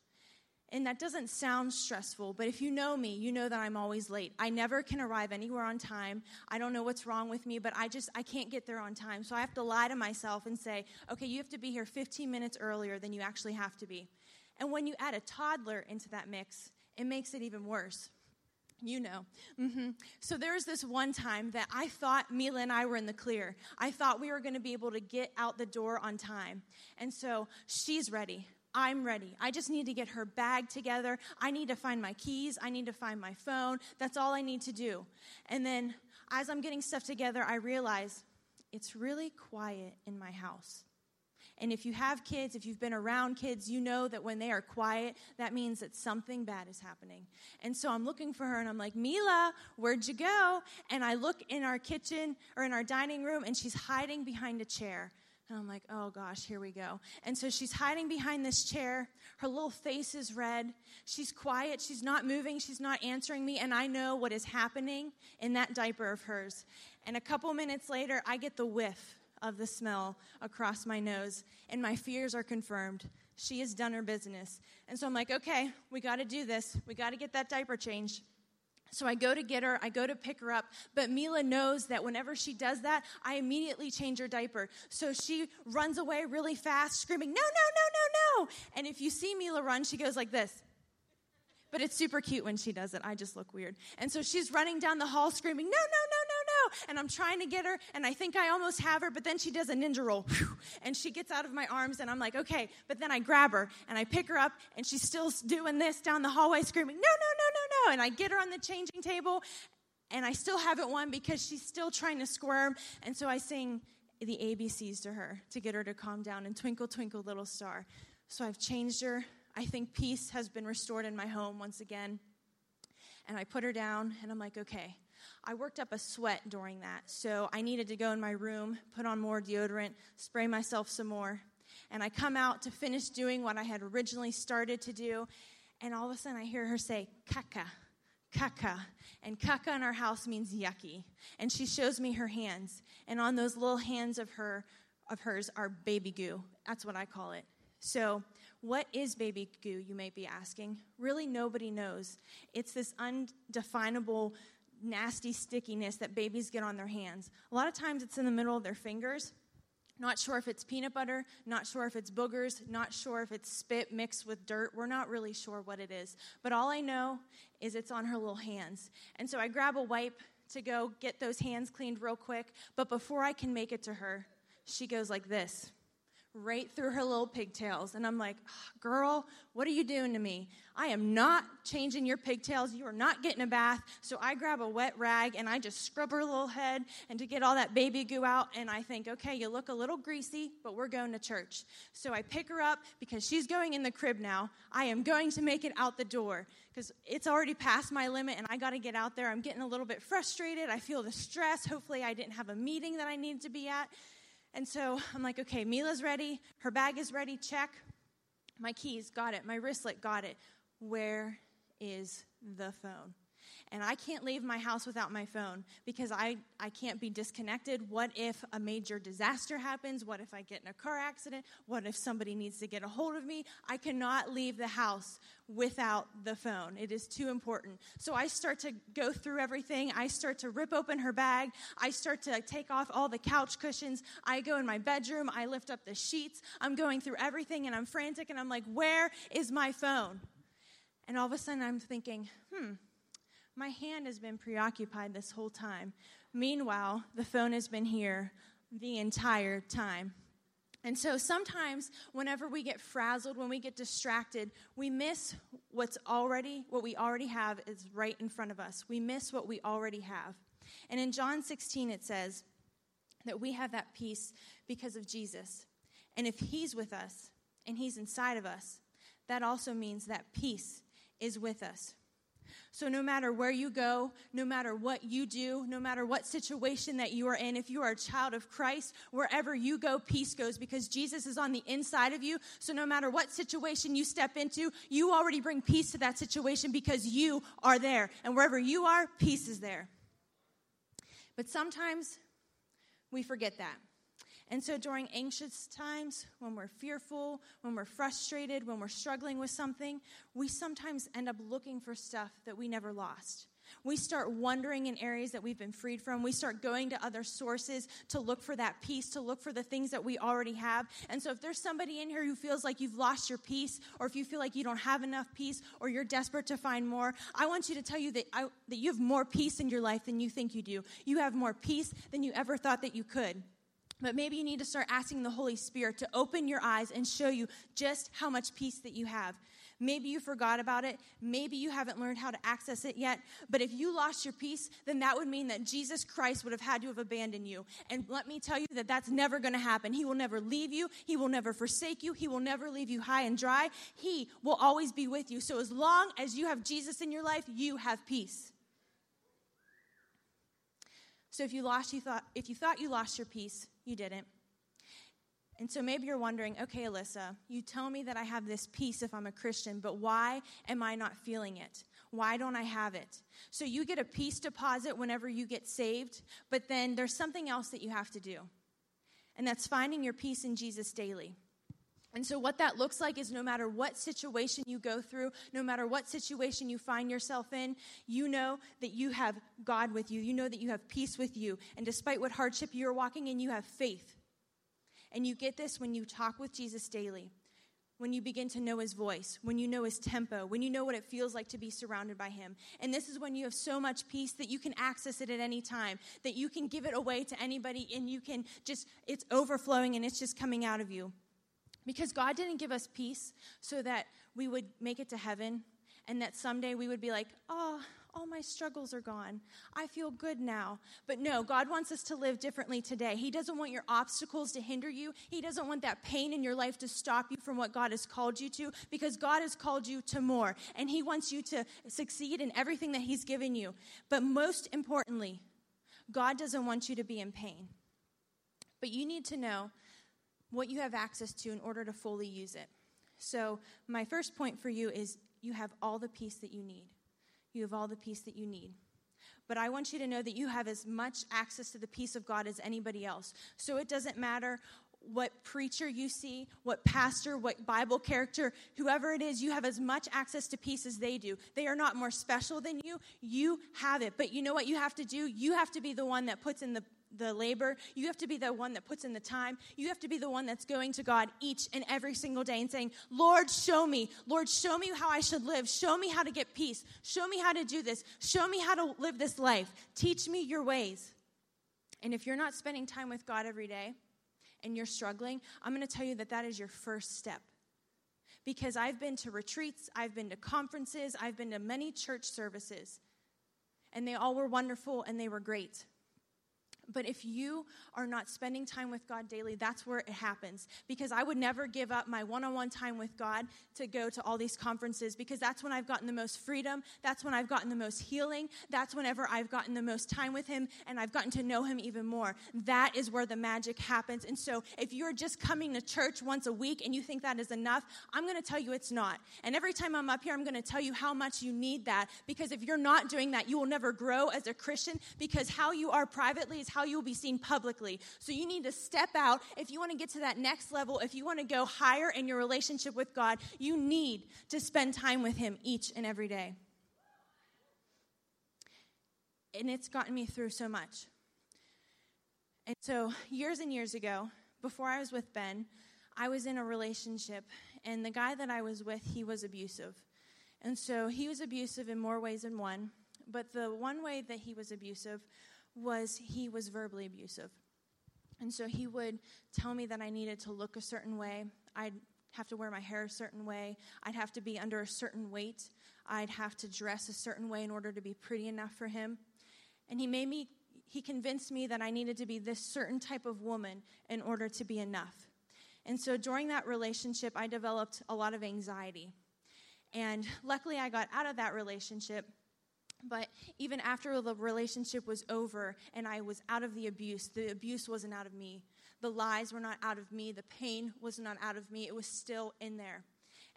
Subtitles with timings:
[0.72, 4.10] And that doesn't sound stressful, but if you know me, you know that I'm always
[4.10, 4.34] late.
[4.38, 6.22] I never can arrive anywhere on time.
[6.48, 8.94] I don't know what's wrong with me, but I just I can't get there on
[8.94, 9.24] time.
[9.24, 11.86] So I have to lie to myself and say, "Okay, you have to be here
[11.86, 14.10] 15 minutes earlier than you actually have to be."
[14.60, 18.10] And when you add a toddler into that mix, it makes it even worse.
[18.82, 19.26] You know.
[19.60, 19.90] Mm-hmm.
[20.20, 23.14] So there was this one time that I thought Mila and I were in the
[23.14, 23.56] clear.
[23.78, 26.62] I thought we were going to be able to get out the door on time.
[26.98, 28.48] And so she's ready.
[28.80, 29.36] I'm ready.
[29.42, 31.20] I just need to get her bag together.
[31.42, 32.58] I need to find my keys.
[32.62, 33.80] I need to find my phone.
[34.00, 35.06] That's all I need to do.
[35.48, 35.96] And then
[36.32, 38.24] as I'm getting stuff together, I realize
[38.72, 40.86] it's really quiet in my house.
[41.58, 44.50] And if you have kids, if you've been around kids, you know that when they
[44.50, 47.26] are quiet, that means that something bad is happening.
[47.62, 50.62] And so I'm looking for her and I'm like, Mila, where'd you go?
[50.90, 54.62] And I look in our kitchen or in our dining room and she's hiding behind
[54.62, 55.12] a chair.
[55.50, 57.00] And I'm like, oh gosh, here we go.
[57.24, 59.10] And so she's hiding behind this chair.
[59.38, 60.74] Her little face is red.
[61.06, 61.82] She's quiet.
[61.82, 62.60] She's not moving.
[62.60, 63.58] She's not answering me.
[63.58, 66.66] And I know what is happening in that diaper of hers.
[67.08, 71.46] And a couple minutes later, I get the whiff of the smell across my nose,
[71.70, 73.10] and my fears are confirmed.
[73.36, 74.60] She has done her business.
[74.88, 76.78] And so I'm like, okay, we got to do this.
[76.86, 78.22] We got to get that diaper changed.
[78.92, 80.66] So I go to get her, I go to pick her up,
[80.96, 84.70] but Mila knows that whenever she does that, I immediately change her diaper.
[84.90, 88.52] So she runs away really fast, screaming, no, no, no, no, no.
[88.76, 90.64] And if you see Mila run, she goes like this.
[91.72, 93.02] But it's super cute when she does it.
[93.04, 93.76] I just look weird.
[93.98, 96.76] And so she's running down the hall screaming, no, no, no, no, no.
[96.88, 99.38] and I'm trying to get her, and I think I almost have her, but then
[99.38, 100.26] she does a ninja roll,
[100.82, 103.52] and she gets out of my arms, and I'm like, okay, but then I grab
[103.52, 106.96] her, and I pick her up, and she's still doing this down the hallway, screaming,
[106.96, 107.08] no, no,
[107.38, 109.44] no, no, no, and I get her on the changing table,
[110.12, 113.82] and I still haven't won because she's still trying to squirm, and so I sing
[114.20, 117.86] the ABCs to her to get her to calm down, and twinkle, twinkle, little star.
[118.28, 119.24] So I've changed her.
[119.60, 122.18] I think peace has been restored in my home once again.
[123.28, 124.96] And I put her down, and I'm like, okay,
[125.44, 128.78] I worked up a sweat during that, so I needed to go in my room,
[128.96, 131.42] put on more deodorant, spray myself some more.
[131.92, 135.28] And I come out to finish doing what I had originally started to do,
[135.82, 137.66] and all of a sudden I hear her say, Kaka,
[138.34, 138.80] Kaka.
[139.24, 141.04] And Kaka in our house means yucky.
[141.38, 144.64] And she shows me her hands, and on those little hands of her
[145.12, 146.42] of hers are baby goo.
[146.66, 147.44] That's what I call it.
[147.80, 148.24] So,
[148.62, 150.78] what is baby goo, you may be asking?
[150.98, 152.18] Really, nobody knows.
[152.54, 154.34] It's this undefinable
[154.84, 157.30] nasty stickiness that babies get on their hands.
[157.52, 159.34] A lot of times it's in the middle of their fingers.
[160.02, 163.52] Not sure if it's peanut butter, not sure if it's boogers, not sure if it's
[163.52, 164.72] spit mixed with dirt.
[164.74, 166.16] We're not really sure what it is.
[166.42, 167.20] But all I know
[167.60, 168.92] is it's on her little hands.
[169.18, 170.22] And so I grab a wipe
[170.54, 172.54] to go get those hands cleaned real quick.
[172.78, 174.26] But before I can make it to her,
[174.64, 175.72] she goes like this
[176.34, 177.96] right through her little pigtails.
[177.96, 178.38] And I'm like,
[178.80, 180.48] girl, what are you doing to me?
[180.76, 182.74] I am not changing your pigtails.
[182.74, 183.82] You are not getting a bath.
[184.02, 187.26] So I grab a wet rag and I just scrub her little head and to
[187.26, 188.48] get all that baby goo out.
[188.56, 191.64] And I think, okay, you look a little greasy, but we're going to church.
[191.94, 194.50] So I pick her up because she's going in the crib now.
[194.72, 198.36] I am going to make it out the door because it's already past my limit
[198.38, 199.30] and I got to get out there.
[199.30, 200.70] I'm getting a little bit frustrated.
[200.70, 201.66] I feel the stress.
[201.66, 203.90] Hopefully, I didn't have a meeting that I needed to be at.
[204.54, 206.42] And so I'm like, okay, Mila's ready.
[206.60, 207.38] Her bag is ready.
[207.38, 207.72] Check.
[208.60, 209.46] My keys, got it.
[209.46, 210.38] My wristlet, got it.
[210.80, 211.40] Where
[211.80, 212.26] is
[212.58, 213.14] the phone?
[213.72, 217.90] And I can't leave my house without my phone because I, I can't be disconnected.
[217.90, 220.04] What if a major disaster happens?
[220.04, 221.46] What if I get in a car accident?
[221.68, 223.46] What if somebody needs to get a hold of me?
[223.68, 226.78] I cannot leave the house without the phone.
[226.80, 227.80] It is too important.
[228.00, 229.92] So I start to go through everything.
[229.96, 231.52] I start to rip open her bag.
[231.78, 234.02] I start to take off all the couch cushions.
[234.24, 235.30] I go in my bedroom.
[235.34, 236.42] I lift up the sheets.
[236.60, 240.22] I'm going through everything and I'm frantic and I'm like, where is my phone?
[241.08, 242.74] And all of a sudden I'm thinking, hmm,
[243.60, 245.92] my hand has been preoccupied this whole time.
[246.34, 248.32] Meanwhile, the phone has been here
[248.72, 250.14] the entire time.
[250.86, 255.36] And so sometimes whenever we get frazzled, when we get distracted, we miss
[255.72, 258.86] what's already what we already have is right in front of us.
[258.88, 260.36] We miss what we already have.
[260.90, 262.46] And in John 16 it says
[263.26, 264.32] that we have that peace
[264.70, 265.66] because of Jesus.
[266.16, 267.30] And if he's with us
[267.68, 268.80] and he's inside of us,
[269.28, 270.82] that also means that peace
[271.20, 271.94] is with us.
[272.80, 276.96] So, no matter where you go, no matter what you do, no matter what situation
[276.96, 280.34] that you are in, if you are a child of Christ, wherever you go, peace
[280.34, 282.38] goes because Jesus is on the inside of you.
[282.60, 286.72] So, no matter what situation you step into, you already bring peace to that situation
[286.72, 288.12] because you are there.
[288.24, 289.90] And wherever you are, peace is there.
[291.36, 292.18] But sometimes
[293.12, 293.76] we forget that.
[294.52, 299.52] And so during anxious times, when we're fearful, when we're frustrated, when we're struggling with
[299.52, 300.02] something,
[300.34, 303.46] we sometimes end up looking for stuff that we never lost.
[303.84, 306.24] We start wondering in areas that we've been freed from.
[306.24, 309.62] We start going to other sources to look for that peace, to look for the
[309.62, 310.88] things that we already have.
[311.10, 314.08] And so, if there's somebody in here who feels like you've lost your peace, or
[314.08, 317.14] if you feel like you don't have enough peace, or you're desperate to find more,
[317.36, 319.82] I want you to tell you that, I, that you have more peace in your
[319.82, 320.84] life than you think you do.
[321.06, 323.44] You have more peace than you ever thought that you could.
[324.02, 327.06] But maybe you need to start asking the Holy Spirit to open your eyes and
[327.06, 329.36] show you just how much peace that you have.
[329.82, 331.00] Maybe you forgot about it.
[331.22, 333.20] Maybe you haven't learned how to access it yet.
[333.50, 336.62] But if you lost your peace, then that would mean that Jesus Christ would have
[336.62, 337.66] had to have abandoned you.
[337.90, 339.94] And let me tell you that that's never going to happen.
[339.94, 343.02] He will never leave you, He will never forsake you, He will never leave you
[343.02, 343.70] high and dry.
[343.96, 345.40] He will always be with you.
[345.40, 348.52] So as long as you have Jesus in your life, you have peace.
[351.32, 354.28] So if you lost you thought if you thought you lost your peace, you didn't.
[355.60, 359.02] And so maybe you're wondering, okay, Alyssa, you tell me that I have this peace
[359.02, 361.84] if I'm a Christian, but why am I not feeling it?
[362.12, 363.18] Why don't I have it?
[363.52, 367.70] So you get a peace deposit whenever you get saved, but then there's something else
[367.70, 368.40] that you have to do.
[369.36, 371.36] And that's finding your peace in Jesus daily.
[372.14, 375.62] And so, what that looks like is no matter what situation you go through, no
[375.62, 377.76] matter what situation you find yourself in,
[378.08, 380.20] you know that you have God with you.
[380.20, 381.60] You know that you have peace with you.
[381.78, 384.20] And despite what hardship you're walking in, you have faith
[385.12, 387.32] and you get this when you talk with Jesus daily,
[387.98, 390.86] when you begin to know his voice, when you know his tempo, when you know
[390.86, 392.56] what it feels like to be surrounded by him.
[392.80, 395.40] And this is when you have so much peace that you can access it at
[395.40, 399.26] any time, that you can give it away to anybody and you can just, it's
[399.32, 401.12] overflowing and it's just coming out of you.
[401.86, 404.06] Because God didn't give us peace so that
[404.36, 405.62] we would make it to heaven
[406.08, 407.80] and that someday we would be like, oh,
[408.16, 409.40] all my struggles are gone.
[409.76, 410.80] I feel good now.
[411.08, 413.16] But no, God wants us to live differently today.
[413.16, 415.14] He doesn't want your obstacles to hinder you.
[415.30, 418.06] He doesn't want that pain in your life to stop you from what God has
[418.06, 420.56] called you to because God has called you to more.
[420.76, 423.74] And He wants you to succeed in everything that He's given you.
[424.10, 425.40] But most importantly,
[426.12, 427.68] God doesn't want you to be in pain.
[428.80, 429.72] But you need to know
[430.52, 432.70] what you have access to in order to fully use it.
[433.18, 436.86] So, my first point for you is you have all the peace that you need.
[437.54, 438.72] You have all the peace that you need.
[439.48, 442.16] But I want you to know that you have as much access to the peace
[442.16, 443.34] of God as anybody else.
[443.58, 444.60] So it doesn't matter
[445.02, 449.80] what preacher you see, what pastor, what Bible character, whoever it is, you have as
[449.80, 451.38] much access to peace as they do.
[451.56, 453.00] They are not more special than you.
[453.22, 454.14] You have it.
[454.18, 455.28] But you know what you have to do?
[455.28, 456.84] You have to be the one that puts in the
[457.18, 457.78] the labor.
[457.96, 459.58] You have to be the one that puts in the time.
[459.76, 462.62] You have to be the one that's going to God each and every single day
[462.62, 464.10] and saying, Lord, show me.
[464.28, 465.68] Lord, show me how I should live.
[465.68, 466.86] Show me how to get peace.
[467.04, 468.04] Show me how to do this.
[468.20, 469.72] Show me how to live this life.
[469.96, 471.12] Teach me your ways.
[472.02, 473.96] And if you're not spending time with God every day
[474.64, 477.42] and you're struggling, I'm going to tell you that that is your first step.
[478.46, 483.00] Because I've been to retreats, I've been to conferences, I've been to many church services,
[483.94, 485.86] and they all were wonderful and they were great.
[486.94, 487.66] But if you
[487.96, 490.68] are not spending time with God daily, that's where it happens.
[490.88, 494.10] Because I would never give up my one on one time with God to go
[494.10, 496.84] to all these conferences because that's when I've gotten the most freedom.
[497.02, 498.50] That's when I've gotten the most healing.
[498.70, 501.80] That's whenever I've gotten the most time with Him and I've gotten to know Him
[501.80, 502.36] even more.
[502.66, 504.26] That is where the magic happens.
[504.26, 507.40] And so if you're just coming to church once a week and you think that
[507.40, 509.20] is enough, I'm going to tell you it's not.
[509.44, 511.86] And every time I'm up here, I'm going to tell you how much you need
[511.86, 515.50] that because if you're not doing that, you will never grow as a Christian because
[515.50, 518.00] how you are privately is how how you will be seen publicly.
[518.20, 519.42] So you need to step out.
[519.58, 522.10] If you want to get to that next level, if you want to go higher
[522.10, 526.30] in your relationship with God, you need to spend time with Him each and every
[526.30, 526.56] day.
[529.60, 531.08] And it's gotten me through so much.
[532.66, 534.30] And so, years and years ago,
[534.62, 535.66] before I was with Ben,
[536.16, 537.44] I was in a relationship,
[537.84, 539.96] and the guy that I was with, he was abusive.
[540.62, 542.92] And so he was abusive in more ways than one.
[543.32, 545.22] But the one way that he was abusive
[545.76, 547.52] was he was verbally abusive.
[548.42, 549.20] And so he would
[549.54, 551.46] tell me that I needed to look a certain way.
[551.76, 551.94] I'd
[552.32, 553.78] have to wear my hair a certain way.
[554.04, 555.70] I'd have to be under a certain weight.
[556.08, 559.18] I'd have to dress a certain way in order to be pretty enough for him.
[559.90, 560.48] And he made me,
[560.88, 564.48] he convinced me that I needed to be this certain type of woman in order
[564.48, 565.30] to be enough.
[565.86, 569.12] And so during that relationship, I developed a lot of anxiety.
[569.94, 572.26] And luckily, I got out of that relationship
[573.08, 573.28] but
[573.58, 577.88] even after the relationship was over and I was out of the abuse, the abuse
[577.88, 578.62] wasn't out of me.
[579.02, 580.32] The lies were not out of me.
[580.32, 581.88] The pain was not out of me.
[581.88, 583.04] It was still in there.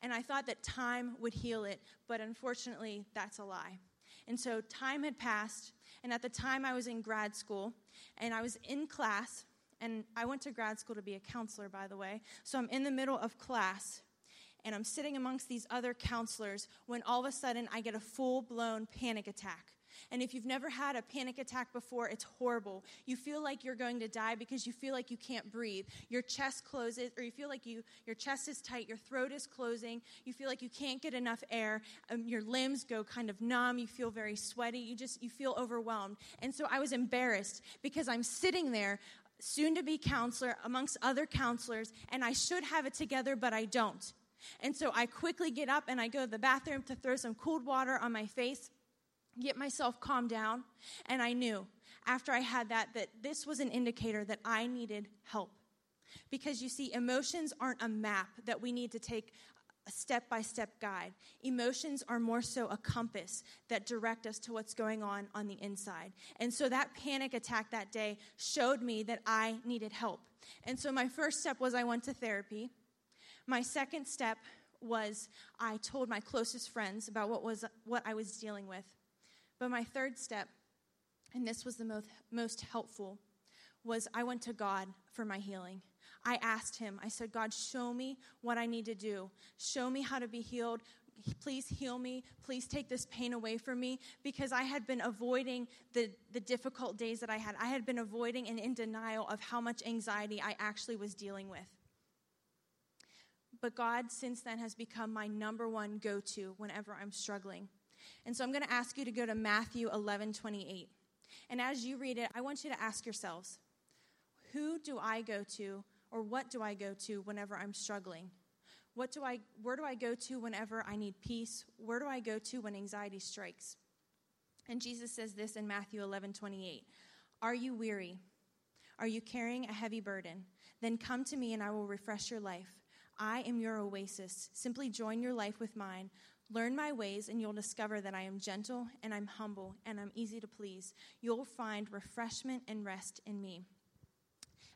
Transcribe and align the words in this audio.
And 0.02 0.12
I 0.12 0.22
thought 0.22 0.46
that 0.46 0.62
time 0.62 1.16
would 1.20 1.34
heal 1.34 1.64
it, 1.64 1.80
but 2.08 2.20
unfortunately, 2.20 3.04
that's 3.14 3.38
a 3.38 3.44
lie. 3.44 3.78
And 4.28 4.38
so 4.38 4.60
time 4.60 5.02
had 5.02 5.18
passed, 5.18 5.72
and 6.04 6.12
at 6.12 6.22
the 6.22 6.28
time 6.28 6.64
I 6.64 6.74
was 6.74 6.86
in 6.86 7.00
grad 7.02 7.34
school, 7.34 7.72
and 8.18 8.32
I 8.32 8.42
was 8.42 8.56
in 8.68 8.86
class, 8.86 9.44
And 9.82 10.04
I 10.16 10.24
went 10.24 10.40
to 10.42 10.52
grad 10.52 10.78
school 10.78 10.94
to 10.94 11.02
be 11.02 11.16
a 11.16 11.20
counselor, 11.20 11.68
by 11.68 11.88
the 11.88 11.96
way. 11.96 12.20
So 12.44 12.56
I'm 12.56 12.68
in 12.68 12.84
the 12.84 12.90
middle 12.90 13.18
of 13.18 13.36
class 13.36 14.02
and 14.64 14.74
I'm 14.74 14.84
sitting 14.84 15.16
amongst 15.16 15.48
these 15.48 15.66
other 15.70 15.94
counselors 15.94 16.68
when 16.86 17.02
all 17.02 17.20
of 17.20 17.26
a 17.26 17.32
sudden 17.32 17.68
I 17.72 17.80
get 17.80 17.94
a 17.94 18.00
full 18.00 18.42
blown 18.42 18.86
panic 18.86 19.26
attack. 19.26 19.72
And 20.10 20.22
if 20.22 20.34
you've 20.34 20.46
never 20.46 20.68
had 20.68 20.96
a 20.96 21.02
panic 21.02 21.38
attack 21.38 21.72
before, 21.72 22.08
it's 22.08 22.24
horrible. 22.24 22.84
You 23.06 23.16
feel 23.16 23.42
like 23.42 23.64
you're 23.64 23.74
going 23.74 24.00
to 24.00 24.08
die 24.08 24.34
because 24.34 24.66
you 24.66 24.72
feel 24.72 24.92
like 24.92 25.10
you 25.10 25.16
can't 25.16 25.50
breathe. 25.50 25.86
Your 26.08 26.22
chest 26.22 26.64
closes, 26.64 27.10
or 27.16 27.22
you 27.22 27.30
feel 27.30 27.48
like 27.48 27.66
you, 27.66 27.82
your 28.06 28.14
chest 28.14 28.48
is 28.48 28.60
tight, 28.60 28.88
your 28.88 28.96
throat 28.96 29.32
is 29.32 29.46
closing, 29.46 30.02
you 30.24 30.32
feel 30.32 30.48
like 30.48 30.62
you 30.62 30.70
can't 30.70 31.00
get 31.00 31.14
enough 31.14 31.42
air, 31.50 31.82
um, 32.10 32.24
your 32.26 32.42
limbs 32.42 32.84
go 32.84 33.04
kind 33.04 33.30
of 33.30 33.40
numb, 33.40 33.78
you 33.78 33.86
feel 33.86 34.10
very 34.10 34.36
sweaty, 34.36 34.78
you 34.78 34.96
just 34.96 35.22
you 35.22 35.30
feel 35.30 35.54
overwhelmed. 35.58 36.16
And 36.40 36.54
so 36.54 36.66
I 36.70 36.80
was 36.80 36.92
embarrassed 36.92 37.62
because 37.82 38.08
I'm 38.08 38.22
sitting 38.22 38.72
there 38.72 38.98
soon 39.40 39.74
to 39.74 39.82
be 39.82 39.98
counselor 39.98 40.56
amongst 40.64 40.96
other 41.02 41.26
counselors, 41.26 41.92
and 42.10 42.24
I 42.24 42.32
should 42.32 42.64
have 42.64 42.86
it 42.86 42.94
together, 42.94 43.34
but 43.34 43.52
I 43.52 43.64
don't. 43.64 44.12
And 44.60 44.74
so 44.74 44.90
I 44.94 45.06
quickly 45.06 45.50
get 45.50 45.68
up 45.68 45.84
and 45.88 46.00
I 46.00 46.08
go 46.08 46.20
to 46.20 46.30
the 46.30 46.38
bathroom 46.38 46.82
to 46.84 46.94
throw 46.94 47.16
some 47.16 47.34
cold 47.34 47.64
water 47.64 47.98
on 48.00 48.12
my 48.12 48.26
face, 48.26 48.70
get 49.40 49.56
myself 49.56 50.00
calmed 50.00 50.30
down. 50.30 50.64
And 51.06 51.22
I 51.22 51.32
knew 51.32 51.66
after 52.06 52.32
I 52.32 52.40
had 52.40 52.68
that 52.70 52.88
that 52.94 53.08
this 53.22 53.46
was 53.46 53.60
an 53.60 53.70
indicator 53.70 54.24
that 54.24 54.40
I 54.44 54.66
needed 54.66 55.08
help. 55.24 55.50
Because 56.30 56.62
you 56.62 56.68
see, 56.68 56.92
emotions 56.92 57.52
aren't 57.60 57.82
a 57.82 57.88
map 57.88 58.28
that 58.44 58.60
we 58.60 58.72
need 58.72 58.92
to 58.92 58.98
take 58.98 59.32
a 59.86 59.90
step 59.90 60.28
by 60.28 60.42
step 60.42 60.78
guide. 60.80 61.12
Emotions 61.42 62.04
are 62.08 62.20
more 62.20 62.42
so 62.42 62.68
a 62.68 62.76
compass 62.76 63.42
that 63.68 63.86
direct 63.86 64.26
us 64.26 64.38
to 64.40 64.52
what's 64.52 64.74
going 64.74 65.02
on 65.02 65.26
on 65.34 65.46
the 65.46 65.60
inside. 65.60 66.12
And 66.38 66.52
so 66.52 66.68
that 66.68 66.94
panic 66.94 67.34
attack 67.34 67.70
that 67.70 67.90
day 67.90 68.18
showed 68.36 68.82
me 68.82 69.02
that 69.04 69.20
I 69.26 69.56
needed 69.64 69.92
help. 69.92 70.20
And 70.64 70.78
so 70.78 70.92
my 70.92 71.08
first 71.08 71.40
step 71.40 71.60
was 71.60 71.74
I 71.74 71.84
went 71.84 72.04
to 72.04 72.14
therapy. 72.14 72.70
My 73.46 73.62
second 73.62 74.06
step 74.06 74.38
was 74.80 75.28
I 75.58 75.76
told 75.78 76.08
my 76.08 76.20
closest 76.20 76.70
friends 76.70 77.08
about 77.08 77.28
what 77.28 77.42
was 77.42 77.64
what 77.84 78.02
I 78.06 78.14
was 78.14 78.38
dealing 78.38 78.66
with. 78.66 78.84
But 79.58 79.70
my 79.70 79.84
third 79.84 80.18
step, 80.18 80.48
and 81.34 81.46
this 81.46 81.64
was 81.64 81.76
the 81.76 81.84
most, 81.84 82.08
most 82.30 82.62
helpful, 82.62 83.18
was 83.84 84.08
I 84.14 84.24
went 84.24 84.42
to 84.42 84.52
God 84.52 84.88
for 85.12 85.24
my 85.24 85.38
healing. 85.38 85.82
I 86.24 86.38
asked 86.42 86.78
him, 86.78 87.00
I 87.02 87.08
said, 87.08 87.32
God, 87.32 87.52
show 87.52 87.92
me 87.92 88.18
what 88.42 88.58
I 88.58 88.66
need 88.66 88.86
to 88.86 88.94
do. 88.94 89.30
Show 89.58 89.90
me 89.90 90.02
how 90.02 90.18
to 90.18 90.28
be 90.28 90.40
healed. 90.40 90.82
Please 91.40 91.66
heal 91.68 91.98
me. 91.98 92.24
Please 92.44 92.66
take 92.66 92.88
this 92.88 93.06
pain 93.06 93.32
away 93.32 93.56
from 93.56 93.80
me 93.80 93.98
because 94.22 94.52
I 94.52 94.62
had 94.62 94.86
been 94.86 95.00
avoiding 95.00 95.66
the, 95.94 96.10
the 96.32 96.40
difficult 96.40 96.96
days 96.96 97.20
that 97.20 97.30
I 97.30 97.38
had. 97.38 97.56
I 97.60 97.66
had 97.66 97.84
been 97.84 97.98
avoiding 97.98 98.48
and 98.48 98.58
in 98.58 98.74
denial 98.74 99.26
of 99.28 99.40
how 99.40 99.60
much 99.60 99.82
anxiety 99.84 100.40
I 100.40 100.54
actually 100.58 100.96
was 100.96 101.14
dealing 101.14 101.48
with. 101.48 101.60
But 103.62 103.76
God, 103.76 104.10
since 104.10 104.40
then, 104.40 104.58
has 104.58 104.74
become 104.74 105.12
my 105.12 105.28
number 105.28 105.68
one 105.68 105.98
go 106.02 106.20
to 106.34 106.54
whenever 106.58 106.98
I'm 107.00 107.12
struggling. 107.12 107.68
And 108.26 108.36
so 108.36 108.42
I'm 108.42 108.50
going 108.50 108.64
to 108.64 108.72
ask 108.72 108.98
you 108.98 109.04
to 109.04 109.12
go 109.12 109.24
to 109.24 109.36
Matthew 109.36 109.88
11 109.88 110.32
28. 110.32 110.88
And 111.48 111.60
as 111.60 111.84
you 111.84 111.96
read 111.96 112.18
it, 112.18 112.28
I 112.34 112.40
want 112.40 112.64
you 112.64 112.70
to 112.70 112.82
ask 112.82 113.06
yourselves 113.06 113.58
who 114.52 114.78
do 114.80 114.98
I 114.98 115.22
go 115.22 115.44
to 115.56 115.84
or 116.10 116.22
what 116.22 116.50
do 116.50 116.60
I 116.60 116.74
go 116.74 116.94
to 117.06 117.22
whenever 117.22 117.56
I'm 117.56 117.72
struggling? 117.72 118.30
What 118.94 119.12
do 119.12 119.24
I, 119.24 119.38
where 119.62 119.76
do 119.76 119.84
I 119.84 119.94
go 119.94 120.14
to 120.14 120.40
whenever 120.40 120.84
I 120.86 120.96
need 120.96 121.14
peace? 121.22 121.64
Where 121.78 121.98
do 121.98 122.06
I 122.06 122.20
go 122.20 122.38
to 122.38 122.60
when 122.60 122.74
anxiety 122.74 123.18
strikes? 123.18 123.76
And 124.68 124.82
Jesus 124.82 125.10
says 125.10 125.32
this 125.32 125.56
in 125.56 125.66
Matthew 125.66 126.02
11 126.02 126.32
28. 126.32 126.82
Are 127.40 127.54
you 127.54 127.74
weary? 127.74 128.18
Are 128.98 129.06
you 129.06 129.20
carrying 129.20 129.64
a 129.64 129.72
heavy 129.72 130.00
burden? 130.00 130.44
Then 130.80 130.98
come 130.98 131.24
to 131.24 131.36
me 131.36 131.54
and 131.54 131.62
I 131.62 131.70
will 131.70 131.86
refresh 131.86 132.30
your 132.30 132.40
life. 132.40 132.81
I 133.22 133.44
am 133.46 133.60
your 133.60 133.78
oasis. 133.78 134.50
Simply 134.52 134.90
join 134.90 135.22
your 135.22 135.32
life 135.32 135.60
with 135.60 135.76
mine. 135.76 136.10
Learn 136.52 136.74
my 136.74 136.90
ways, 136.90 137.28
and 137.28 137.40
you'll 137.40 137.52
discover 137.52 138.00
that 138.00 138.14
I 138.14 138.22
am 138.22 138.40
gentle 138.40 138.88
and 139.04 139.14
I'm 139.14 139.28
humble 139.28 139.76
and 139.86 140.00
I'm 140.00 140.10
easy 140.16 140.40
to 140.40 140.48
please. 140.48 140.92
You'll 141.20 141.44
find 141.44 141.90
refreshment 141.92 142.64
and 142.66 142.84
rest 142.84 143.20
in 143.24 143.40
me. 143.40 143.62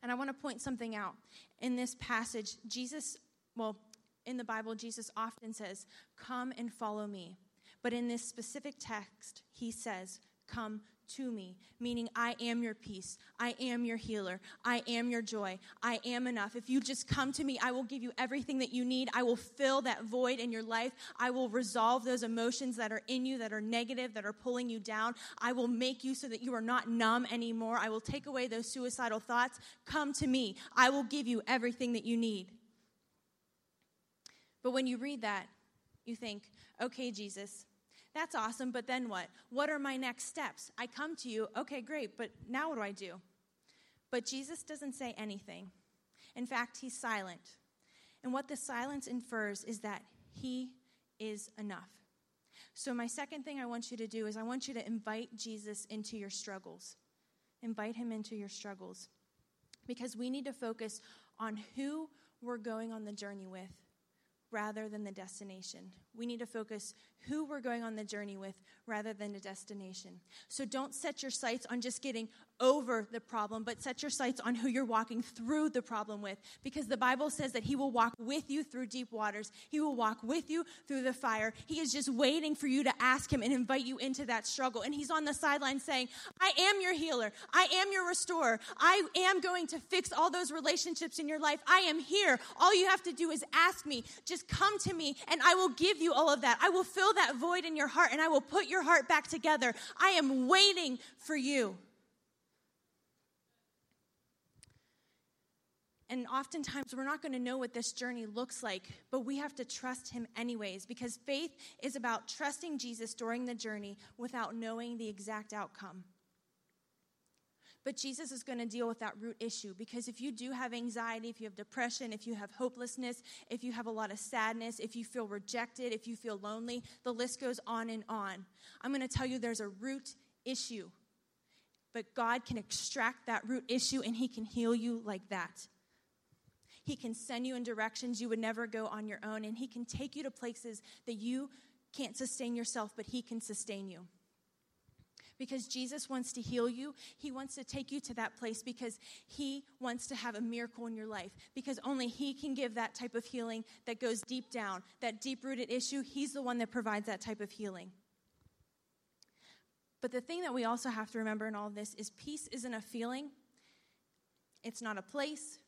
And 0.01 0.13
I 0.13 0.15
want 0.15 0.31
to 0.31 0.35
point 0.35 0.61
something 0.61 0.95
out. 0.95 1.15
In 1.59 1.75
this 1.75 1.97
passage, 1.97 2.53
Jesus, 2.69 3.17
well, 3.57 3.79
in 4.27 4.37
the 4.37 4.45
Bible, 4.45 4.77
Jesus 4.77 5.11
often 5.17 5.53
says, 5.53 5.85
Come 6.17 6.53
and 6.57 6.73
follow 6.73 7.09
me. 7.09 7.39
But 7.83 7.93
in 7.93 8.07
this 8.07 8.23
specific 8.23 8.75
text, 8.79 9.43
he 9.51 9.73
says, 9.73 10.21
Come 10.47 10.83
to 11.17 11.31
me, 11.31 11.57
meaning 11.81 12.09
I 12.15 12.35
am 12.41 12.63
your 12.63 12.75
peace. 12.75 13.19
I 13.39 13.55
am 13.61 13.85
your 13.85 13.97
healer. 13.97 14.41
I 14.65 14.83
am 14.89 15.11
your 15.11 15.23
joy. 15.23 15.59
I 15.83 16.01
am 16.05 16.27
enough. 16.27 16.57
If 16.57 16.69
you 16.69 16.81
just 16.81 17.07
come 17.09 17.33
to 17.33 17.45
me, 17.45 17.59
I 17.63 17.73
will 17.73 17.85
give 17.85 18.03
you 18.03 18.13
everything 18.19 18.59
that 18.59 18.73
you 18.73 18.85
need. 18.85 19.09
I 19.15 19.23
will 19.23 19.37
fill 19.37 19.83
that 19.83 20.05
void 20.05 20.39
in 20.39 20.51
your 20.51 20.63
life. 20.63 20.93
I 21.19 21.31
will 21.31 21.49
resolve 21.49 22.05
those 22.05 22.23
emotions 22.23 22.77
that 22.77 22.93
are 22.93 23.03
in 23.09 23.25
you 23.25 23.39
that 23.39 23.53
are 23.53 23.61
negative, 23.61 24.15
that 24.15 24.25
are 24.25 24.33
pulling 24.33 24.69
you 24.69 24.81
down. 24.81 25.15
I 25.39 25.53
will 25.53 25.69
make 25.69 26.05
you 26.05 26.15
so 26.15 26.29
that 26.29 26.43
you 26.43 26.55
are 26.55 26.61
not 26.61 26.89
numb 26.89 27.27
anymore. 27.31 27.79
I 27.81 27.89
will 27.89 28.01
take 28.01 28.27
away 28.27 28.47
those 28.47 28.67
suicidal 28.67 29.21
thoughts. 29.21 29.59
Come 29.85 30.13
to 30.15 30.27
me. 30.27 30.57
I 30.77 30.91
will 30.91 31.05
give 31.05 31.27
you 31.27 31.43
everything 31.47 31.93
that 31.93 32.05
you 32.05 32.17
need. 32.17 32.49
But 34.63 34.73
when 34.73 34.87
you 34.87 34.99
read 34.99 35.23
that, 35.23 35.47
you 36.07 36.17
think, 36.17 36.43
okay, 36.81 37.11
Jesus, 37.11 37.67
that's 38.17 38.35
awesome, 38.35 38.71
but 38.71 38.87
then 38.87 39.09
what? 39.09 39.27
What 39.51 39.69
are 39.69 39.79
my 39.79 39.97
next 39.97 40.25
steps? 40.25 40.71
I 40.79 40.87
come 40.87 41.15
to 41.17 41.29
you, 41.29 41.49
okay, 41.57 41.81
great, 41.81 42.17
but 42.17 42.31
now 42.49 42.71
what 42.71 42.77
do 42.77 42.83
I 42.83 42.93
do? 42.93 43.21
But 44.11 44.25
Jesus 44.25 44.63
doesn't 44.63 44.95
say 44.95 45.15
anything. 45.19 45.71
In 46.35 46.47
fact, 46.47 46.79
he's 46.79 46.99
silent. 46.99 47.57
And 48.25 48.33
what 48.33 48.49
the 48.49 48.57
silence 48.57 49.07
infers 49.07 49.65
is 49.65 49.81
that 49.81 50.03
he 50.33 50.71
is 51.19 51.51
enough. 51.59 51.91
So, 52.75 52.93
my 52.95 53.07
second 53.07 53.45
thing 53.45 53.61
I 53.61 53.67
want 53.67 53.91
you 53.91 53.97
to 53.99 54.07
do 54.07 54.27
is 54.27 54.37
I 54.37 54.43
want 54.43 54.69
you 54.69 54.75
to 54.75 54.87
invite 54.87 55.37
Jesus 55.37 55.87
into 55.87 56.17
your 56.17 56.31
struggles. 56.31 56.97
Invite 57.63 57.97
him 57.97 58.13
into 58.13 58.37
your 58.37 58.49
struggles. 58.49 59.09
Because 59.87 60.17
we 60.17 60.31
need 60.31 60.45
to 60.47 60.53
focus 60.53 61.01
on 61.39 61.59
who 61.75 62.09
we're 62.43 62.59
going 62.59 62.93
on 62.93 63.05
the 63.05 63.13
journey 63.13 63.47
with 63.47 63.71
rather 64.51 64.89
than 64.89 65.05
the 65.05 65.13
destination. 65.13 65.91
We 66.17 66.27
need 66.27 66.41
to 66.41 66.47
focus 66.47 66.95
who 67.29 67.45
we're 67.45 67.61
going 67.61 67.83
on 67.83 67.97
the 67.97 68.05
journey 68.05 68.37
with 68.37 68.55
rather 68.87 69.13
than 69.13 69.33
the 69.33 69.41
destination. 69.41 70.21
So 70.49 70.65
don't 70.65 70.95
set 70.95 71.23
your 71.23 71.31
sights 71.31 71.67
on 71.71 71.81
just 71.81 72.03
getting 72.03 72.29
over 72.61 73.07
the 73.11 73.21
problem, 73.21 73.65
but 73.65 73.83
set 73.83 74.03
your 74.03 74.11
sights 74.11 74.41
on 74.41 74.55
who 74.55 74.69
you're 74.69 74.85
walking 74.85 75.23
through 75.23 75.71
the 75.71 75.83
problem 75.83 76.23
with. 76.23 76.39
Because 76.63 76.87
the 76.87 76.97
Bible 76.97 77.29
says 77.29 77.53
that 77.53 77.65
He 77.65 77.77
will 77.77 77.91
walk 77.91 78.15
with 78.19 78.49
you 78.49 78.63
through 78.63 78.87
deep 78.87 79.13
waters, 79.13 79.53
He 79.69 79.81
will 79.81 79.95
walk 79.95 80.19
with 80.23 80.49
you 80.49 80.65
through 80.89 81.03
the 81.03 81.13
fire. 81.13 81.53
He 81.67 81.81
is 81.81 81.93
just 81.93 82.09
waiting 82.09 82.55
for 82.55 82.67
you 82.67 82.85
to 82.85 82.93
ask 83.01 83.31
Him 83.31 83.43
and 83.43 83.53
invite 83.53 83.85
you 83.85 83.99
into 83.99 84.25
that 84.27 84.47
struggle. 84.47 84.83
And 84.83 84.95
He's 84.95 85.11
on 85.11 85.25
the 85.25 85.35
sideline 85.35 85.81
saying, 85.81 86.09
I 86.41 86.53
am 86.59 86.81
your 86.81 86.95
healer, 86.95 87.33
I 87.53 87.69
am 87.75 87.93
your 87.93 88.07
restorer, 88.07 88.59
I 88.79 89.03
am 89.17 89.41
going 89.41 89.67
to 89.69 89.79
fix 89.79 90.13
all 90.13 90.31
those 90.31 90.51
relationships 90.51 91.19
in 91.19 91.29
your 91.29 91.41
life. 91.41 91.61
I 91.67 91.81
am 91.81 91.99
here. 91.99 92.39
All 92.59 92.75
you 92.75 92.89
have 92.89 93.03
to 93.03 93.13
do 93.13 93.31
is 93.31 93.45
ask 93.53 93.85
me. 93.85 94.05
Just 94.25 94.49
come 94.49 94.79
to 94.81 94.95
me, 94.95 95.17
and 95.29 95.41
I 95.45 95.55
will 95.55 95.71
give 95.71 95.99
you 95.99 96.06
all 96.13 96.33
of 96.33 96.41
that. 96.43 96.59
I 96.63 96.69
will 96.69 96.85
fill 96.85 97.13
that 97.15 97.37
void 97.37 97.65
in 97.65 97.77
your 97.77 97.89
heart, 97.89 98.11
and 98.13 98.21
I 98.21 98.29
will 98.29 98.41
put 98.41 98.67
your 98.67 98.83
heart 98.83 99.09
back 99.09 99.27
together. 99.27 99.75
I 99.99 100.11
am 100.11 100.49
waiting 100.49 100.99
for 101.19 101.37
you. 101.37 101.77
And 106.09 106.27
oftentimes, 106.29 106.95
we're 106.97 107.03
not 107.05 107.21
going 107.21 107.33
to 107.33 107.41
know 107.41 107.59
what 107.59 107.75
this 107.75 107.93
journey 107.93 108.27
looks 108.27 108.63
like, 108.63 108.85
but 109.11 109.21
we 109.21 109.39
have 109.39 109.55
to 109.57 109.65
trust 109.65 110.13
Him 110.13 110.29
anyways, 110.37 110.87
because 110.87 111.19
faith 111.27 111.51
is 111.83 111.97
about 111.97 112.29
trusting 112.29 112.79
Jesus 112.79 113.13
during 113.13 113.45
the 113.45 113.55
journey 113.55 113.99
without 114.17 114.55
knowing 114.55 114.99
the 114.99 115.09
exact 115.09 115.53
outcome. 115.53 116.05
But 117.87 117.97
Jesus 117.97 118.33
is 118.33 118.43
going 118.43 118.59
to 118.59 118.67
deal 118.67 118.89
with 118.89 118.99
that 118.99 119.15
root 119.21 119.37
issue 119.39 119.73
because 119.79 120.09
if 120.09 120.21
you 120.21 120.33
do 120.33 120.51
have 120.51 120.75
anxiety, 120.75 121.29
if 121.29 121.41
you 121.41 121.47
have 121.47 121.55
depression, 121.55 122.13
if 122.13 122.27
you 122.27 122.35
have 122.35 122.51
hopelessness, 122.51 123.23
if 123.49 123.63
you 123.63 123.71
have 123.71 123.87
a 123.87 123.93
lot 123.93 124.11
of 124.11 124.19
sadness, 124.19 124.81
if 124.81 124.97
you 124.97 125.05
feel 125.05 125.29
rejected, 125.29 125.93
if 125.93 126.09
you 126.09 126.17
feel 126.17 126.37
lonely, 126.37 126.83
the 127.05 127.13
list 127.13 127.41
goes 127.41 127.61
on 127.65 127.89
and 127.89 128.03
on. 128.09 128.45
I'm 128.83 128.91
going 128.91 129.07
to 129.07 129.09
tell 129.09 129.25
you 129.25 129.39
there's 129.39 129.61
a 129.61 129.69
root 129.69 130.17
issue. 130.45 130.91
But 131.95 132.13
God 132.17 132.45
can 132.45 132.59
extract 132.59 133.27
that 133.27 133.47
root 133.47 133.63
issue 133.69 134.03
and 134.05 134.17
He 134.17 134.27
can 134.27 134.45
heal 134.45 134.75
you 134.75 135.01
like 135.05 135.29
that. 135.29 135.69
He 136.83 136.97
can 136.97 137.15
send 137.15 137.47
you 137.47 137.55
in 137.55 137.63
directions 137.63 138.21
you 138.21 138.29
would 138.29 138.41
never 138.41 138.67
go 138.67 138.89
on 138.89 139.07
your 139.07 139.21
own, 139.23 139.45
and 139.45 139.57
He 139.57 139.69
can 139.69 139.85
take 139.85 140.17
you 140.17 140.25
to 140.25 140.31
places 140.33 140.83
that 141.07 141.15
you 141.15 141.51
can't 141.97 142.17
sustain 142.17 142.57
yourself, 142.57 142.95
but 142.97 143.07
He 143.07 143.23
can 143.23 143.41
sustain 143.41 143.89
you. 143.89 144.09
Because 145.39 145.67
Jesus 145.67 146.09
wants 146.09 146.33
to 146.33 146.41
heal 146.41 146.69
you. 146.69 146.95
He 147.19 147.31
wants 147.31 147.55
to 147.57 147.65
take 147.65 147.93
you 147.93 148.01
to 148.01 148.15
that 148.15 148.37
place 148.37 148.63
because 148.63 148.99
He 149.27 149.65
wants 149.81 150.07
to 150.09 150.15
have 150.15 150.35
a 150.35 150.41
miracle 150.41 150.87
in 150.87 150.97
your 150.97 151.07
life. 151.07 151.33
Because 151.55 151.79
only 151.85 152.07
He 152.07 152.33
can 152.33 152.55
give 152.55 152.75
that 152.75 152.95
type 152.95 153.15
of 153.15 153.25
healing 153.25 153.65
that 153.87 154.01
goes 154.01 154.23
deep 154.23 154.51
down, 154.51 154.83
that 155.01 155.21
deep 155.21 155.45
rooted 155.45 155.71
issue. 155.71 156.03
He's 156.03 156.33
the 156.33 156.43
one 156.43 156.59
that 156.59 156.71
provides 156.71 157.07
that 157.07 157.21
type 157.21 157.41
of 157.41 157.51
healing. 157.51 157.91
But 160.01 160.13
the 160.13 160.21
thing 160.21 160.43
that 160.43 160.55
we 160.55 160.65
also 160.65 160.89
have 160.89 161.11
to 161.13 161.19
remember 161.19 161.47
in 161.47 161.55
all 161.55 161.71
this 161.71 161.95
is 161.95 162.11
peace 162.11 162.49
isn't 162.53 162.75
a 162.75 162.81
feeling, 162.81 163.31
it's 164.63 164.83
not 164.83 164.99
a 164.99 165.03
place, 165.03 165.59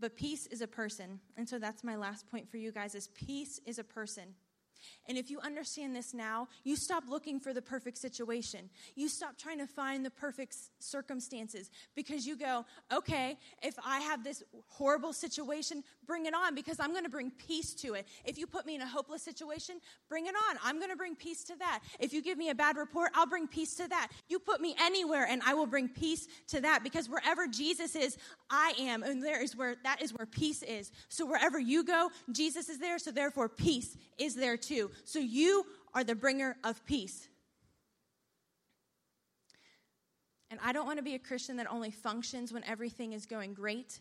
but 0.00 0.16
peace 0.16 0.46
is 0.46 0.60
a 0.60 0.66
person. 0.66 1.20
And 1.36 1.48
so 1.48 1.58
that's 1.58 1.82
my 1.82 1.96
last 1.96 2.28
point 2.30 2.48
for 2.48 2.56
you 2.56 2.70
guys 2.70 2.94
is 2.94 3.08
peace 3.08 3.60
is 3.66 3.78
a 3.78 3.84
person. 3.84 4.34
And 5.08 5.16
if 5.16 5.30
you 5.30 5.40
understand 5.40 5.94
this 5.94 6.14
now, 6.14 6.48
you 6.64 6.76
stop 6.76 7.04
looking 7.08 7.40
for 7.40 7.52
the 7.52 7.62
perfect 7.62 7.98
situation. 7.98 8.70
You 8.94 9.08
stop 9.08 9.36
trying 9.38 9.58
to 9.58 9.66
find 9.66 10.04
the 10.04 10.10
perfect 10.10 10.56
circumstances 10.78 11.70
because 11.94 12.26
you 12.26 12.36
go, 12.36 12.64
okay, 12.92 13.38
if 13.62 13.74
I 13.84 14.00
have 14.00 14.24
this 14.24 14.42
horrible 14.66 15.12
situation, 15.12 15.82
bring 16.06 16.26
it 16.26 16.34
on 16.34 16.54
because 16.54 16.78
I'm 16.80 16.92
going 16.92 17.04
to 17.04 17.10
bring 17.10 17.30
peace 17.30 17.74
to 17.74 17.94
it. 17.94 18.06
If 18.24 18.38
you 18.38 18.46
put 18.46 18.66
me 18.66 18.74
in 18.74 18.80
a 18.80 18.86
hopeless 18.86 19.22
situation, 19.22 19.80
bring 20.08 20.26
it 20.26 20.34
on. 20.48 20.56
I'm 20.62 20.78
going 20.78 20.90
to 20.90 20.96
bring 20.96 21.16
peace 21.16 21.44
to 21.44 21.56
that. 21.58 21.80
If 21.98 22.12
you 22.12 22.22
give 22.22 22.38
me 22.38 22.50
a 22.50 22.54
bad 22.54 22.76
report, 22.76 23.10
I'll 23.14 23.26
bring 23.26 23.46
peace 23.46 23.74
to 23.76 23.88
that. 23.88 24.08
You 24.28 24.38
put 24.38 24.60
me 24.60 24.74
anywhere 24.80 25.26
and 25.28 25.42
I 25.44 25.54
will 25.54 25.66
bring 25.66 25.88
peace 25.88 26.26
to 26.48 26.60
that 26.60 26.82
because 26.82 27.08
wherever 27.08 27.46
Jesus 27.46 27.94
is, 27.94 28.16
I 28.50 28.74
am. 28.78 29.02
And 29.02 29.22
there 29.22 29.42
is 29.42 29.56
where 29.56 29.76
that 29.84 30.02
is 30.02 30.12
where 30.12 30.26
peace 30.26 30.62
is. 30.62 30.90
So 31.08 31.26
wherever 31.26 31.58
you 31.58 31.84
go, 31.84 32.10
Jesus 32.32 32.68
is 32.68 32.78
there. 32.78 32.98
So 32.98 33.10
therefore, 33.10 33.48
peace 33.48 33.96
is 34.18 34.34
there 34.34 34.56
too. 34.56 34.90
So 35.04 35.18
you 35.18 35.66
are 35.94 36.04
the 36.04 36.14
bringer 36.14 36.56
of 36.64 36.84
peace. 36.86 37.28
And 40.50 40.58
I 40.64 40.72
don't 40.72 40.86
want 40.86 40.98
to 40.98 41.02
be 41.02 41.14
a 41.14 41.18
Christian 41.18 41.56
that 41.56 41.70
only 41.70 41.90
functions 41.90 42.52
when 42.52 42.64
everything 42.64 43.12
is 43.12 43.26
going 43.26 43.52
great. 43.52 44.00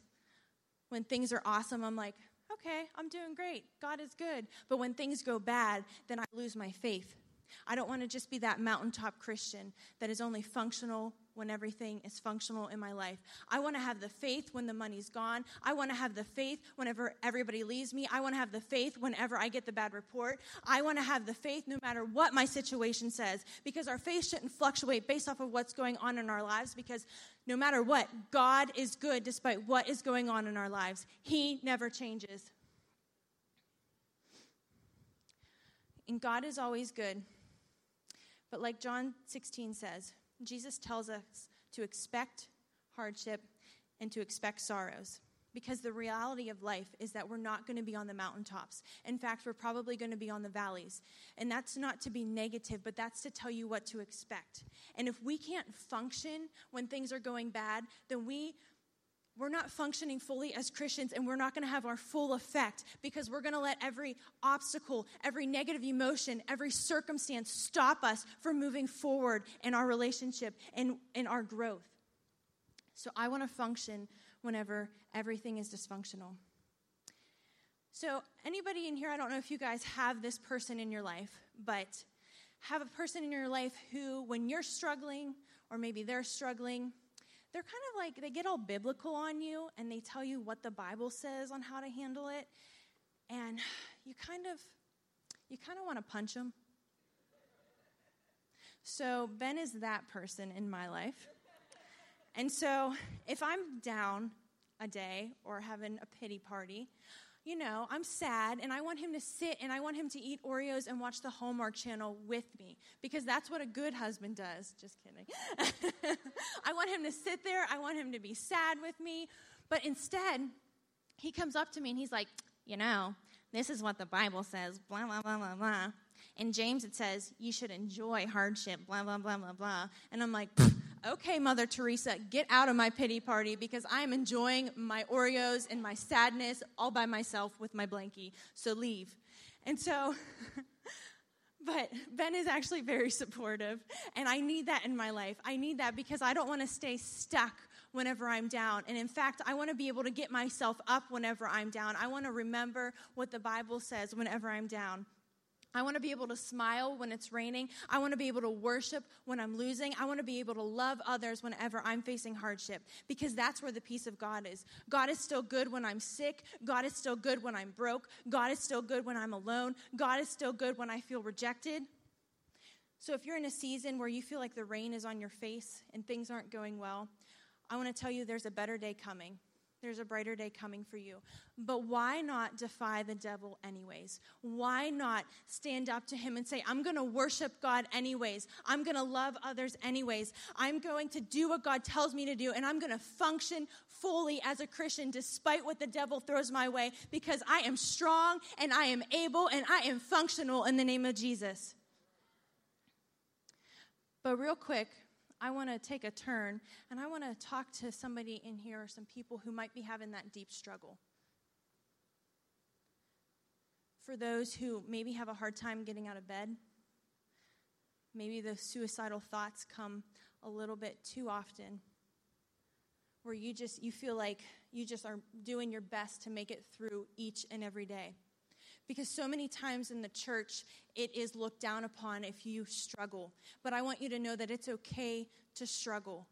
When 0.90 1.04
things 1.04 1.34
are 1.34 1.42
awesome, 1.46 1.84
I'm 1.84 1.98
like, 1.98 2.16
okay, 2.54 2.84
I'm 2.96 3.10
doing 3.10 3.36
great. 3.36 3.66
God 3.82 4.00
is 4.00 4.14
good. 4.14 4.48
But 4.70 4.78
when 4.80 4.94
things 4.94 5.22
go 5.24 5.40
bad, 5.40 5.84
then 6.08 6.20
I 6.20 6.24
lose 6.34 6.56
my 6.56 6.72
faith. 6.72 7.16
I 7.66 7.76
don't 7.76 7.90
want 7.90 8.02
to 8.02 8.08
just 8.08 8.30
be 8.30 8.38
that 8.40 8.60
mountaintop 8.62 9.20
Christian 9.20 9.74
that 10.00 10.10
is 10.10 10.22
only 10.22 10.42
functional 10.42 11.14
when 11.38 11.50
everything 11.50 12.02
is 12.04 12.19
functional 12.19 12.67
in 12.67 12.80
my 12.80 12.93
life. 12.93 13.19
I 13.50 13.60
want 13.60 13.76
to 13.76 13.82
have 13.82 14.02
the 14.02 14.10
faith 14.10 14.50
when 14.52 14.65
the 14.65 14.73
money's 14.73 15.10
gone. 15.10 15.45
I 15.63 15.73
want 15.73 15.91
to 15.91 15.95
have 15.95 16.15
the 16.15 16.23
faith 16.23 16.60
whenever 16.76 17.13
everybody 17.23 17.63
leaves 17.63 17.93
me. 17.93 18.08
I 18.12 18.19
want 18.19 18.34
to 18.34 18.39
have 18.39 18.52
the 18.52 18.62
faith 18.62 18.97
whenever 18.97 19.38
I 19.38 19.50
get 19.50 19.65
the 19.65 19.71
bad 19.71 19.93
report. 19.93 20.39
I 20.65 20.82
want 20.82 20.97
to 20.97 21.04
have 21.04 21.26
the 21.26 21.34
faith 21.34 21.63
no 21.67 21.78
matter 21.82 22.04
what 22.04 22.34
my 22.34 22.45
situation 22.45 23.12
says 23.12 23.45
because 23.63 23.88
our 23.88 23.97
faith 23.97 24.28
shouldn't 24.28 24.52
fluctuate 24.52 25.08
based 25.08 25.30
off 25.30 25.39
of 25.39 25.52
what's 25.52 25.73
going 25.73 25.97
on 25.97 26.17
in 26.17 26.30
our 26.30 26.43
lives 26.43 26.73
because 26.73 27.06
no 27.45 27.56
matter 27.56 27.82
what, 27.82 28.08
God 28.32 28.71
is 28.76 28.95
good 28.95 29.23
despite 29.23 29.67
what 29.67 29.88
is 29.88 30.02
going 30.02 30.30
on 30.30 30.47
in 30.47 30.58
our 30.58 30.69
lives. 30.69 31.06
He 31.23 31.60
never 31.63 31.89
changes. 31.89 32.52
And 36.08 36.21
God 36.21 36.45
is 36.45 36.58
always 36.58 36.91
good. 36.91 37.21
But 38.50 38.62
like 38.62 38.80
John 38.80 39.13
16 39.28 39.73
says, 39.73 40.13
Jesus 40.43 40.78
tells 40.78 41.10
us 41.10 41.50
to 41.73 41.84
expect 41.84 42.47
hardship 42.95 43.41
and 44.00 44.12
to 44.12 44.21
expect 44.21 44.62
sorrows. 44.62 45.19
Because 45.54 45.80
the 45.80 45.91
reality 45.91 46.50
of 46.50 46.62
life 46.62 46.93
is 47.00 47.13
that 47.13 47.28
we're 47.28 47.38
not 47.38 47.65
going 47.65 47.78
to 47.78 47.84
be 47.84 47.95
on 47.95 48.06
the 48.06 48.13
mountaintops. 48.13 48.84
In 49.06 49.17
fact, 49.17 49.43
we're 49.43 49.54
probably 49.54 49.97
going 49.97 50.12
to 50.12 50.17
be 50.17 50.30
on 50.30 50.43
the 50.43 50.50
valleys. 50.50 51.02
And 51.38 51.50
that's 51.50 51.78
not 51.78 52.00
to 52.02 52.12
be 52.12 52.26
negative, 52.26 52.82
but 52.84 52.95
that's 52.95 53.21
to 53.21 53.32
tell 53.32 53.50
you 53.50 53.67
what 53.67 53.86
to 53.88 54.00
expect. 54.00 54.65
And 54.95 55.08
if 55.08 55.23
we 55.23 55.36
can't 55.36 55.73
function 55.73 56.50
when 56.69 56.86
things 56.86 57.12
are 57.12 57.17
going 57.17 57.50
bad, 57.50 57.86
then 58.08 58.26
we 58.26 58.54
we're 59.38 59.50
not 59.50 59.69
functioning 59.69 60.19
fully 60.19 60.54
as 60.54 60.69
Christians 60.69 61.13
and 61.13 61.26
we're 61.26 61.36
not 61.36 61.54
going 61.54 61.63
to 61.63 61.69
have 61.69 61.86
our 61.86 61.97
full 61.97 62.34
effect 62.34 62.84
because 63.02 63.30
we're 63.30 63.41
going 63.41 63.54
to 63.54 63.60
let 63.60 63.78
every 63.82 64.15
obstacle, 64.43 65.08
every 65.23 65.45
negative 65.45 65.84
emotion, 65.84 66.41
every 66.50 66.71
circumstance 66.71 67.52
stop 67.52 68.04
us 68.04 68.26
from 68.41 68.60
moving 68.60 68.88
forward 68.88 69.43
in 69.63 69.73
our 69.73 69.88
relationship 69.88 70.56
and 70.73 70.97
in 71.15 71.28
our 71.28 71.43
growth. 71.43 71.88
So 72.95 73.12
I 73.15 73.28
want 73.28 73.43
to 73.43 73.50
function 73.50 74.08
whenever 74.41 74.89
everything 75.13 75.58
is 75.58 75.69
dysfunctional. 75.69 76.36
So, 77.91 78.21
anybody 78.45 78.88
in 78.88 78.95
here, 78.95 79.10
I 79.10 79.17
don't 79.17 79.32
know 79.32 79.39
if 79.39 79.50
you 79.50 79.58
guys 79.58 79.84
have 79.84 80.21
this 80.21 80.38
person 80.38 80.80
in 80.80 80.91
your 80.91 81.02
life, 81.02 81.32
but 81.65 81.88
have 82.60 82.84
a 82.84 82.86
person 82.86 83.23
in 83.23 83.32
your 83.32 83.47
life 83.47 83.73
who, 83.91 84.23
when 84.23 84.47
you're 84.47 84.62
struggling, 84.62 85.34
or 85.71 85.80
maybe 85.80 86.04
they're 86.04 86.23
struggling, 86.23 86.91
they're 87.58 87.63
kind 87.63 87.84
of 87.91 87.98
like, 87.98 88.22
they 88.22 88.30
get 88.30 88.46
all 88.46 88.60
biblical 88.60 89.15
on 89.15 89.41
you 89.41 89.70
and 89.80 89.91
they 89.91 90.00
tell 90.00 90.24
you 90.24 90.39
what 90.39 90.62
the 90.62 90.70
Bible 90.70 91.10
says 91.10 91.50
on 91.50 91.60
how 91.60 91.80
to 91.80 91.89
handle 91.89 92.28
it. 92.28 92.48
And 93.32 93.58
you 94.06 94.13
kind 94.13 94.46
of, 94.46 94.60
you 95.50 95.58
kind 95.58 95.80
of 95.80 95.86
want 95.88 95.98
to 95.98 96.04
punch 96.04 96.36
them. 96.36 96.54
So 98.84 99.28
Ben 99.39 99.58
is 99.58 99.72
that 99.80 100.08
person 100.08 100.54
in 100.56 100.70
my 100.70 100.88
life. 100.88 101.30
And 102.36 102.52
so 102.52 102.93
if 103.26 103.41
I'm 103.41 103.80
down 103.82 104.30
a 104.80 104.88
day 104.88 105.32
or 105.43 105.60
having 105.60 105.98
a 106.00 106.06
pity 106.06 106.38
party, 106.38 106.89
you 107.48 107.56
know, 107.56 107.88
I'm 107.90 108.04
sad 108.04 108.60
and 108.62 108.74
I 108.74 108.82
want 108.82 109.00
him 109.00 109.14
to 109.14 109.22
sit 109.22 109.56
and 109.62 109.72
I 109.72 109.80
want 109.80 109.96
him 109.96 110.10
to 110.10 110.20
eat 110.20 110.42
Oreos 110.44 110.88
and 110.88 111.00
watch 111.00 111.22
the 111.22 111.30
Hallmark 111.30 111.76
Channel 111.76 112.18
with 112.28 112.44
me 112.60 112.78
because 113.02 113.24
that's 113.24 113.50
what 113.50 113.62
a 113.62 113.66
good 113.66 113.94
husband 113.94 114.36
does. 114.36 114.74
Just 114.80 114.98
kidding. 115.02 115.26
I 116.66 116.74
want 116.74 116.90
him 116.90 117.06
to 117.06 117.12
sit 117.12 117.46
there. 117.46 117.66
I 117.72 117.80
want 117.80 117.98
him 117.98 118.12
to 118.12 118.20
be 118.20 118.34
sad 118.34 118.80
with 118.82 119.00
me. 119.00 119.30
But 119.70 119.86
instead, 119.86 120.42
he 121.16 121.32
comes 121.32 121.56
up 121.56 121.72
to 121.72 121.82
me 121.82 121.92
and 121.92 121.98
he's 121.98 122.12
like, 122.12 122.28
you 122.66 122.76
know, 122.76 123.16
this 123.54 123.70
is 123.70 123.82
what 123.82 123.98
the 123.98 124.06
Bible 124.06 124.44
says, 124.44 124.78
blah, 124.78 125.06
blah, 125.06 125.22
blah, 125.22 125.38
blah, 125.38 125.56
blah. 125.56 125.92
In 126.36 126.52
James, 126.52 126.84
it 126.84 126.96
says, 126.96 127.32
you 127.40 127.54
should 127.54 127.72
enjoy 127.72 128.28
hardship, 128.28 128.82
blah, 128.86 129.04
blah, 129.04 129.20
blah, 129.20 129.38
blah, 129.38 129.54
blah. 129.54 129.88
And 130.12 130.22
I'm 130.22 130.34
like, 130.34 130.50
okay, 131.06 131.40
Mother 131.40 131.66
Teresa, 131.66 132.18
get 132.30 132.48
out 132.50 132.70
of 132.70 132.76
my 132.76 132.90
pity 132.90 133.20
party 133.20 133.56
because 133.56 133.86
I 133.92 134.02
am 134.02 134.14
enjoying 134.14 134.70
my 134.76 135.04
Oreos 135.12 135.68
and 135.70 135.82
my 135.82 135.94
sadness 135.94 136.64
all 136.78 136.92
by 136.92 137.06
myself 137.06 137.60
with 137.60 137.74
my 137.74 137.86
blankie. 137.86 138.32
So 138.54 138.74
leave. 138.74 139.16
And 139.66 139.80
so, 139.80 140.16
but 141.66 141.92
Ben 142.16 142.36
is 142.36 142.48
actually 142.48 142.82
very 142.82 143.10
supportive, 143.10 143.84
and 144.16 144.28
I 144.30 144.40
need 144.40 144.68
that 144.68 144.86
in 144.86 144.96
my 144.96 145.10
life. 145.10 145.38
I 145.44 145.58
need 145.58 145.80
that 145.80 145.96
because 145.96 146.22
I 146.22 146.34
don't 146.34 146.48
want 146.48 146.62
to 146.62 146.68
stay 146.68 146.98
stuck 146.98 147.54
whenever 147.92 148.28
I'm 148.28 148.48
down. 148.48 148.84
And 148.88 148.98
in 148.98 149.08
fact, 149.08 149.42
I 149.46 149.54
want 149.54 149.70
to 149.70 149.76
be 149.76 149.88
able 149.88 150.04
to 150.04 150.12
get 150.12 150.32
myself 150.32 150.80
up 150.88 151.04
whenever 151.10 151.48
I'm 151.48 151.70
down. 151.70 151.96
I 152.00 152.08
want 152.08 152.26
to 152.26 152.32
remember 152.32 152.94
what 153.16 153.32
the 153.32 153.40
Bible 153.40 153.80
says 153.80 154.16
whenever 154.16 154.50
I'm 154.50 154.68
down. 154.68 155.06
I 155.73 155.82
want 155.82 155.95
to 155.95 155.99
be 155.99 156.12
able 156.12 156.27
to 156.27 156.36
smile 156.36 156.97
when 156.97 157.12
it's 157.12 157.32
raining. 157.32 157.69
I 157.89 157.99
want 157.99 158.12
to 158.12 158.17
be 158.17 158.27
able 158.27 158.41
to 158.41 158.49
worship 158.49 159.03
when 159.25 159.39
I'm 159.39 159.56
losing. 159.56 159.93
I 159.99 160.06
want 160.06 160.19
to 160.19 160.23
be 160.23 160.39
able 160.39 160.56
to 160.56 160.62
love 160.62 160.99
others 161.06 161.43
whenever 161.43 161.82
I'm 161.86 162.01
facing 162.01 162.34
hardship 162.34 162.82
because 163.08 163.36
that's 163.36 163.62
where 163.62 163.71
the 163.71 163.82
peace 163.82 164.08
of 164.08 164.17
God 164.17 164.47
is. 164.51 164.65
God 164.89 165.10
is 165.10 165.19
still 165.19 165.41
good 165.41 165.71
when 165.71 165.86
I'm 165.86 165.99
sick. 165.99 166.43
God 166.65 166.86
is 166.86 166.95
still 166.95 167.15
good 167.15 167.43
when 167.43 167.56
I'm 167.56 167.71
broke. 167.71 168.08
God 168.30 168.51
is 168.51 168.60
still 168.60 168.82
good 168.82 169.06
when 169.06 169.17
I'm 169.17 169.34
alone. 169.34 169.75
God 169.95 170.19
is 170.19 170.30
still 170.30 170.53
good 170.53 170.77
when 170.77 170.89
I 170.89 171.01
feel 171.01 171.21
rejected. 171.21 171.84
So 172.99 173.13
if 173.13 173.25
you're 173.25 173.38
in 173.38 173.45
a 173.45 173.51
season 173.51 173.99
where 173.99 174.08
you 174.08 174.21
feel 174.21 174.39
like 174.39 174.56
the 174.56 174.65
rain 174.65 174.93
is 174.93 175.06
on 175.06 175.19
your 175.19 175.30
face 175.30 175.84
and 175.93 176.06
things 176.06 176.32
aren't 176.32 176.49
going 176.49 176.80
well, 176.80 177.08
I 177.69 177.75
want 177.75 177.93
to 177.93 178.01
tell 178.01 178.10
you 178.10 178.25
there's 178.25 178.45
a 178.45 178.51
better 178.51 178.77
day 178.77 178.93
coming. 178.93 179.38
There's 179.82 180.00
a 180.00 180.06
brighter 180.06 180.36
day 180.36 180.50
coming 180.50 180.84
for 180.84 180.98
you. 180.98 181.18
But 181.58 181.84
why 181.84 182.22
not 182.22 182.58
defy 182.58 183.04
the 183.04 183.13
devil 183.13 183.60
anyways? 183.63 184.20
Why 184.42 184.90
not 184.90 185.26
stand 185.46 185.88
up 185.88 186.08
to 186.08 186.18
him 186.18 186.36
and 186.36 186.48
say, 186.48 186.63
I'm 186.68 186.82
going 186.82 186.96
to 186.96 187.04
worship 187.04 187.62
God 187.62 187.86
anyways. 187.94 188.48
I'm 188.66 188.84
going 188.84 188.96
to 188.96 189.04
love 189.04 189.38
others 189.44 189.78
anyways. 189.84 190.34
I'm 190.56 190.80
going 190.80 191.10
to 191.10 191.22
do 191.22 191.50
what 191.50 191.63
God 191.63 191.84
tells 191.84 192.16
me 192.16 192.26
to 192.26 192.34
do, 192.34 192.54
and 192.54 192.66
I'm 192.66 192.80
going 192.80 192.92
to 192.92 192.98
function 192.98 193.68
fully 193.88 194.42
as 194.44 194.60
a 194.60 194.68
Christian 194.68 195.12
despite 195.12 195.63
what 195.63 195.80
the 195.80 195.88
devil 195.88 196.20
throws 196.20 196.52
my 196.52 196.70
way 196.70 196.92
because 197.12 197.44
I 197.48 197.60
am 197.60 197.78
strong 197.78 198.40
and 198.58 198.74
I 198.74 198.86
am 198.86 199.04
able 199.12 199.48
and 199.48 199.66
I 199.70 199.80
am 199.88 200.00
functional 200.00 200.66
in 200.66 200.78
the 200.78 200.84
name 200.84 201.06
of 201.06 201.16
Jesus. 201.16 201.76
But, 204.24 204.38
real 204.38 204.56
quick, 204.56 204.90
I 205.39 205.52
want 205.52 205.69
to 205.69 205.80
take 205.80 206.04
a 206.04 206.12
turn 206.12 206.62
and 206.89 207.00
I 207.00 207.08
want 207.08 207.23
to 207.23 207.47
talk 207.47 207.71
to 207.80 207.91
somebody 207.91 208.41
in 208.43 208.58
here 208.58 208.82
or 208.82 208.88
some 208.88 209.06
people 209.06 209.39
who 209.43 209.52
might 209.52 209.73
be 209.73 209.82
having 209.82 210.12
that 210.12 210.32
deep 210.32 210.52
struggle. 210.52 210.97
For 214.04 214.15
those 214.15 214.54
who 214.54 214.84
maybe 214.88 215.13
have 215.13 215.28
a 215.28 215.34
hard 215.34 215.56
time 215.56 215.84
getting 215.84 216.08
out 216.08 216.17
of 216.17 216.28
bed, 216.28 216.56
maybe 218.15 218.41
the 218.41 218.56
suicidal 218.56 219.19
thoughts 219.19 219.63
come 219.63 220.04
a 220.43 220.50
little 220.50 220.76
bit 220.76 221.04
too 221.04 221.30
often 221.30 221.82
where 223.23 223.36
you 223.36 223.54
just 223.54 223.84
you 223.84 223.91
feel 223.91 224.15
like 224.15 224.41
you 224.71 224.86
just 224.86 225.06
are 225.06 225.19
doing 225.43 225.69
your 225.69 225.82
best 225.82 226.21
to 226.21 226.30
make 226.30 226.50
it 226.50 226.63
through 226.71 227.06
each 227.17 227.45
and 227.52 227.62
every 227.63 227.86
day 227.86 228.15
because 228.88 229.10
so 229.10 229.28
many 229.28 229.47
times 229.47 229.91
in 229.91 230.02
the 230.02 230.10
church, 230.10 230.63
it 230.95 231.15
is 231.15 231.36
looked 231.36 231.60
down 231.60 231.84
upon 231.84 232.23
if 232.23 232.45
you 232.45 232.65
struggle. 232.65 233.34
But 233.63 233.73
I 233.73 233.82
want 233.82 234.02
you 234.02 234.10
to 234.10 234.19
know 234.19 234.36
that 234.36 234.50
it's 234.50 234.67
okay 234.69 235.28
to 235.56 235.67
struggle. 235.67 236.28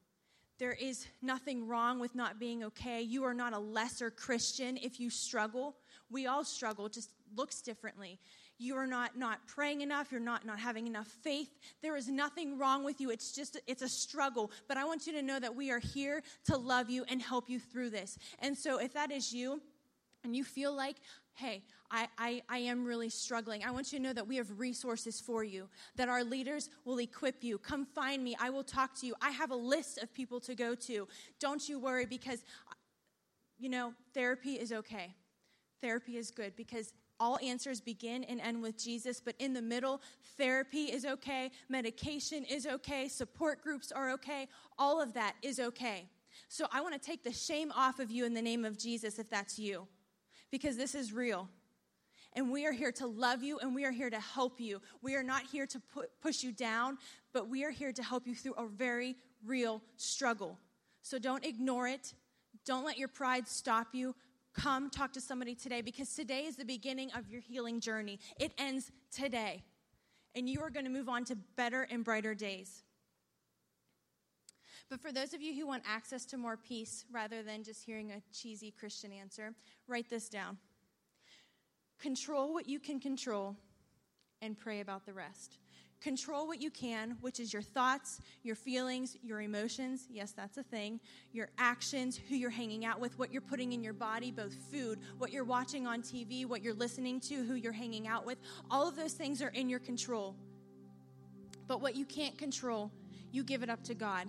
There 0.57 0.73
is 0.73 1.05
nothing 1.21 1.67
wrong 1.67 1.99
with 1.99 2.15
not 2.15 2.39
being 2.39 2.63
okay. 2.63 3.01
You 3.01 3.25
are 3.25 3.33
not 3.33 3.53
a 3.53 3.59
lesser 3.59 4.09
Christian 4.09 4.77
if 4.77 4.99
you 4.99 5.09
struggle. 5.09 5.75
We 6.09 6.27
all 6.27 6.45
struggle, 6.45 6.87
just 6.87 7.09
looks 7.35 7.61
differently. 7.61 8.19
you 8.57 8.77
are 8.77 8.87
not 8.87 9.17
not 9.17 9.45
praying 9.47 9.81
enough 9.81 10.11
you're 10.11 10.21
not 10.21 10.45
not 10.45 10.59
having 10.59 10.87
enough 10.87 11.07
faith 11.07 11.49
there 11.81 11.95
is 11.97 12.07
nothing 12.07 12.57
wrong 12.57 12.85
with 12.85 13.01
you 13.01 13.09
it's 13.09 13.33
just 13.33 13.59
it's 13.67 13.81
a 13.81 13.89
struggle 13.89 14.49
but 14.69 14.77
i 14.77 14.85
want 14.85 15.05
you 15.05 15.13
to 15.13 15.21
know 15.21 15.39
that 15.39 15.53
we 15.53 15.71
are 15.71 15.79
here 15.79 16.23
to 16.45 16.55
love 16.55 16.89
you 16.89 17.03
and 17.09 17.21
help 17.21 17.49
you 17.49 17.59
through 17.59 17.89
this 17.89 18.17
and 18.39 18.57
so 18.57 18.79
if 18.79 18.93
that 18.93 19.11
is 19.11 19.33
you 19.33 19.61
and 20.23 20.35
you 20.35 20.43
feel 20.43 20.73
like 20.73 20.95
hey 21.35 21.63
I, 21.91 22.07
I, 22.17 22.41
I 22.49 22.57
am 22.57 22.83
really 22.83 23.09
struggling. 23.09 23.63
I 23.63 23.71
want 23.71 23.93
you 23.93 23.99
to 23.99 24.03
know 24.03 24.13
that 24.13 24.27
we 24.27 24.37
have 24.37 24.59
resources 24.59 25.21
for 25.21 25.43
you 25.43 25.69
that 25.95 26.09
our 26.09 26.23
leaders 26.23 26.69
will 26.83 26.97
equip 26.97 27.43
you. 27.43 27.57
Come 27.57 27.85
find 27.85 28.23
me. 28.23 28.35
I 28.39 28.49
will 28.49 28.63
talk 28.63 28.99
to 28.99 29.07
you. 29.07 29.13
I 29.21 29.29
have 29.29 29.51
a 29.51 29.55
list 29.55 29.99
of 29.99 30.13
people 30.13 30.39
to 30.41 30.55
go 30.55 30.75
to. 30.75 31.07
Don't 31.39 31.67
you 31.69 31.79
worry 31.79 32.05
because 32.05 32.43
you 33.59 33.69
know 33.69 33.93
therapy 34.13 34.53
is 34.53 34.71
okay. 34.71 35.15
Therapy 35.81 36.17
is 36.17 36.31
good 36.31 36.55
because 36.55 36.91
all 37.19 37.37
answers 37.41 37.79
begin 37.79 38.23
and 38.25 38.41
end 38.41 38.61
with 38.61 38.77
Jesus, 38.77 39.21
but 39.21 39.35
in 39.39 39.53
the 39.53 39.61
middle, 39.61 40.01
therapy 40.37 40.85
is 40.85 41.05
okay, 41.05 41.51
medication 41.69 42.43
is 42.43 42.65
okay, 42.65 43.07
support 43.07 43.61
groups 43.61 43.91
are 43.91 44.11
okay, 44.11 44.47
all 44.77 45.01
of 45.01 45.13
that 45.13 45.35
is 45.41 45.59
okay. 45.59 46.09
So 46.49 46.67
I 46.73 46.81
want 46.81 46.93
to 46.93 46.99
take 46.99 47.23
the 47.23 47.31
shame 47.31 47.71
off 47.73 47.99
of 47.99 48.11
you 48.11 48.25
in 48.25 48.33
the 48.33 48.41
name 48.41 48.65
of 48.65 48.77
Jesus 48.77 49.17
if 49.19 49.29
that's 49.29 49.57
you, 49.57 49.87
because 50.51 50.77
this 50.77 50.95
is 50.95 51.13
real. 51.13 51.49
And 52.34 52.51
we 52.51 52.65
are 52.65 52.73
here 52.73 52.91
to 52.93 53.08
love 53.08 53.43
you 53.43 53.60
and 53.60 53.73
we 53.73 53.86
are 53.86 53.91
here 53.91 54.10
to 54.10 54.19
help 54.19 54.60
you. 54.60 54.81
We 55.01 55.15
are 55.15 55.23
not 55.23 55.43
here 55.43 55.65
to 55.67 55.81
push 56.21 56.43
you 56.43 56.51
down, 56.51 56.97
but 57.34 57.47
we 57.47 57.63
are 57.63 57.71
here 57.71 57.93
to 57.93 58.03
help 58.03 58.27
you 58.27 58.36
through 58.36 58.55
a 58.55 58.67
very 58.67 59.15
real 59.45 59.81
struggle. 59.95 60.60
So 61.01 61.17
don't 61.17 61.45
ignore 61.45 61.88
it. 61.88 62.13
Don't 62.65 62.84
let 62.84 62.97
your 62.97 63.08
pride 63.08 63.47
stop 63.47 63.89
you. 63.93 64.15
Come 64.53 64.89
talk 64.89 65.13
to 65.13 65.21
somebody 65.21 65.55
today 65.55 65.81
because 65.81 66.13
today 66.13 66.45
is 66.45 66.55
the 66.55 66.65
beginning 66.65 67.12
of 67.12 67.27
your 67.29 67.41
healing 67.41 67.79
journey. 67.79 68.19
It 68.39 68.53
ends 68.58 68.91
today. 69.12 69.63
And 70.34 70.49
you 70.49 70.62
are 70.62 70.69
going 70.69 70.86
to 70.86 70.91
move 70.91 71.08
on 71.08 71.25
to 71.25 71.38
better 71.55 71.84
and 71.84 72.03
brighter 72.03 72.34
days. 72.34 72.84
But 74.89 75.01
for 75.01 75.11
those 75.11 75.33
of 75.33 75.41
you 75.41 75.53
who 75.53 75.65
want 75.65 75.83
access 75.87 76.25
to 76.25 76.37
more 76.37 76.57
peace 76.57 77.05
rather 77.11 77.41
than 77.41 77.63
just 77.63 77.83
hearing 77.83 78.11
a 78.11 78.21
cheesy 78.31 78.71
Christian 78.71 79.11
answer, 79.11 79.53
write 79.87 80.09
this 80.09 80.29
down. 80.29 80.57
Control 81.99 82.53
what 82.53 82.69
you 82.69 82.79
can 82.79 82.99
control 82.99 83.55
and 84.41 84.57
pray 84.57 84.81
about 84.81 85.05
the 85.05 85.13
rest. 85.13 85.57
Control 86.01 86.45
what 86.45 86.61
you 86.61 86.69
can, 86.69 87.17
which 87.21 87.39
is 87.39 87.51
your 87.51 87.61
thoughts, 87.61 88.19
your 88.43 88.55
feelings, 88.55 89.17
your 89.23 89.41
emotions. 89.41 90.07
Yes, 90.11 90.33
that's 90.33 90.57
a 90.57 90.63
thing. 90.63 90.99
Your 91.31 91.49
actions, 91.57 92.19
who 92.29 92.35
you're 92.35 92.49
hanging 92.51 92.85
out 92.85 92.99
with, 92.99 93.17
what 93.17 93.31
you're 93.31 93.41
putting 93.41 93.71
in 93.71 93.81
your 93.81 93.93
body, 93.93 94.29
both 94.29 94.53
food, 94.53 94.99
what 95.17 95.31
you're 95.31 95.45
watching 95.45 95.87
on 95.87 96.01
TV, 96.01 96.45
what 96.45 96.61
you're 96.61 96.75
listening 96.75 97.19
to, 97.21 97.43
who 97.43 97.55
you're 97.55 97.73
hanging 97.73 98.07
out 98.07 98.25
with. 98.25 98.37
All 98.69 98.87
of 98.87 98.95
those 98.95 99.13
things 99.13 99.41
are 99.41 99.49
in 99.49 99.67
your 99.67 99.79
control. 99.79 100.35
But 101.67 101.81
what 101.81 101.95
you 101.95 102.05
can't 102.05 102.37
control, 102.37 102.91
you 103.31 103.43
give 103.43 103.63
it 103.63 103.69
up 103.69 103.83
to 103.85 103.95
God. 103.95 104.27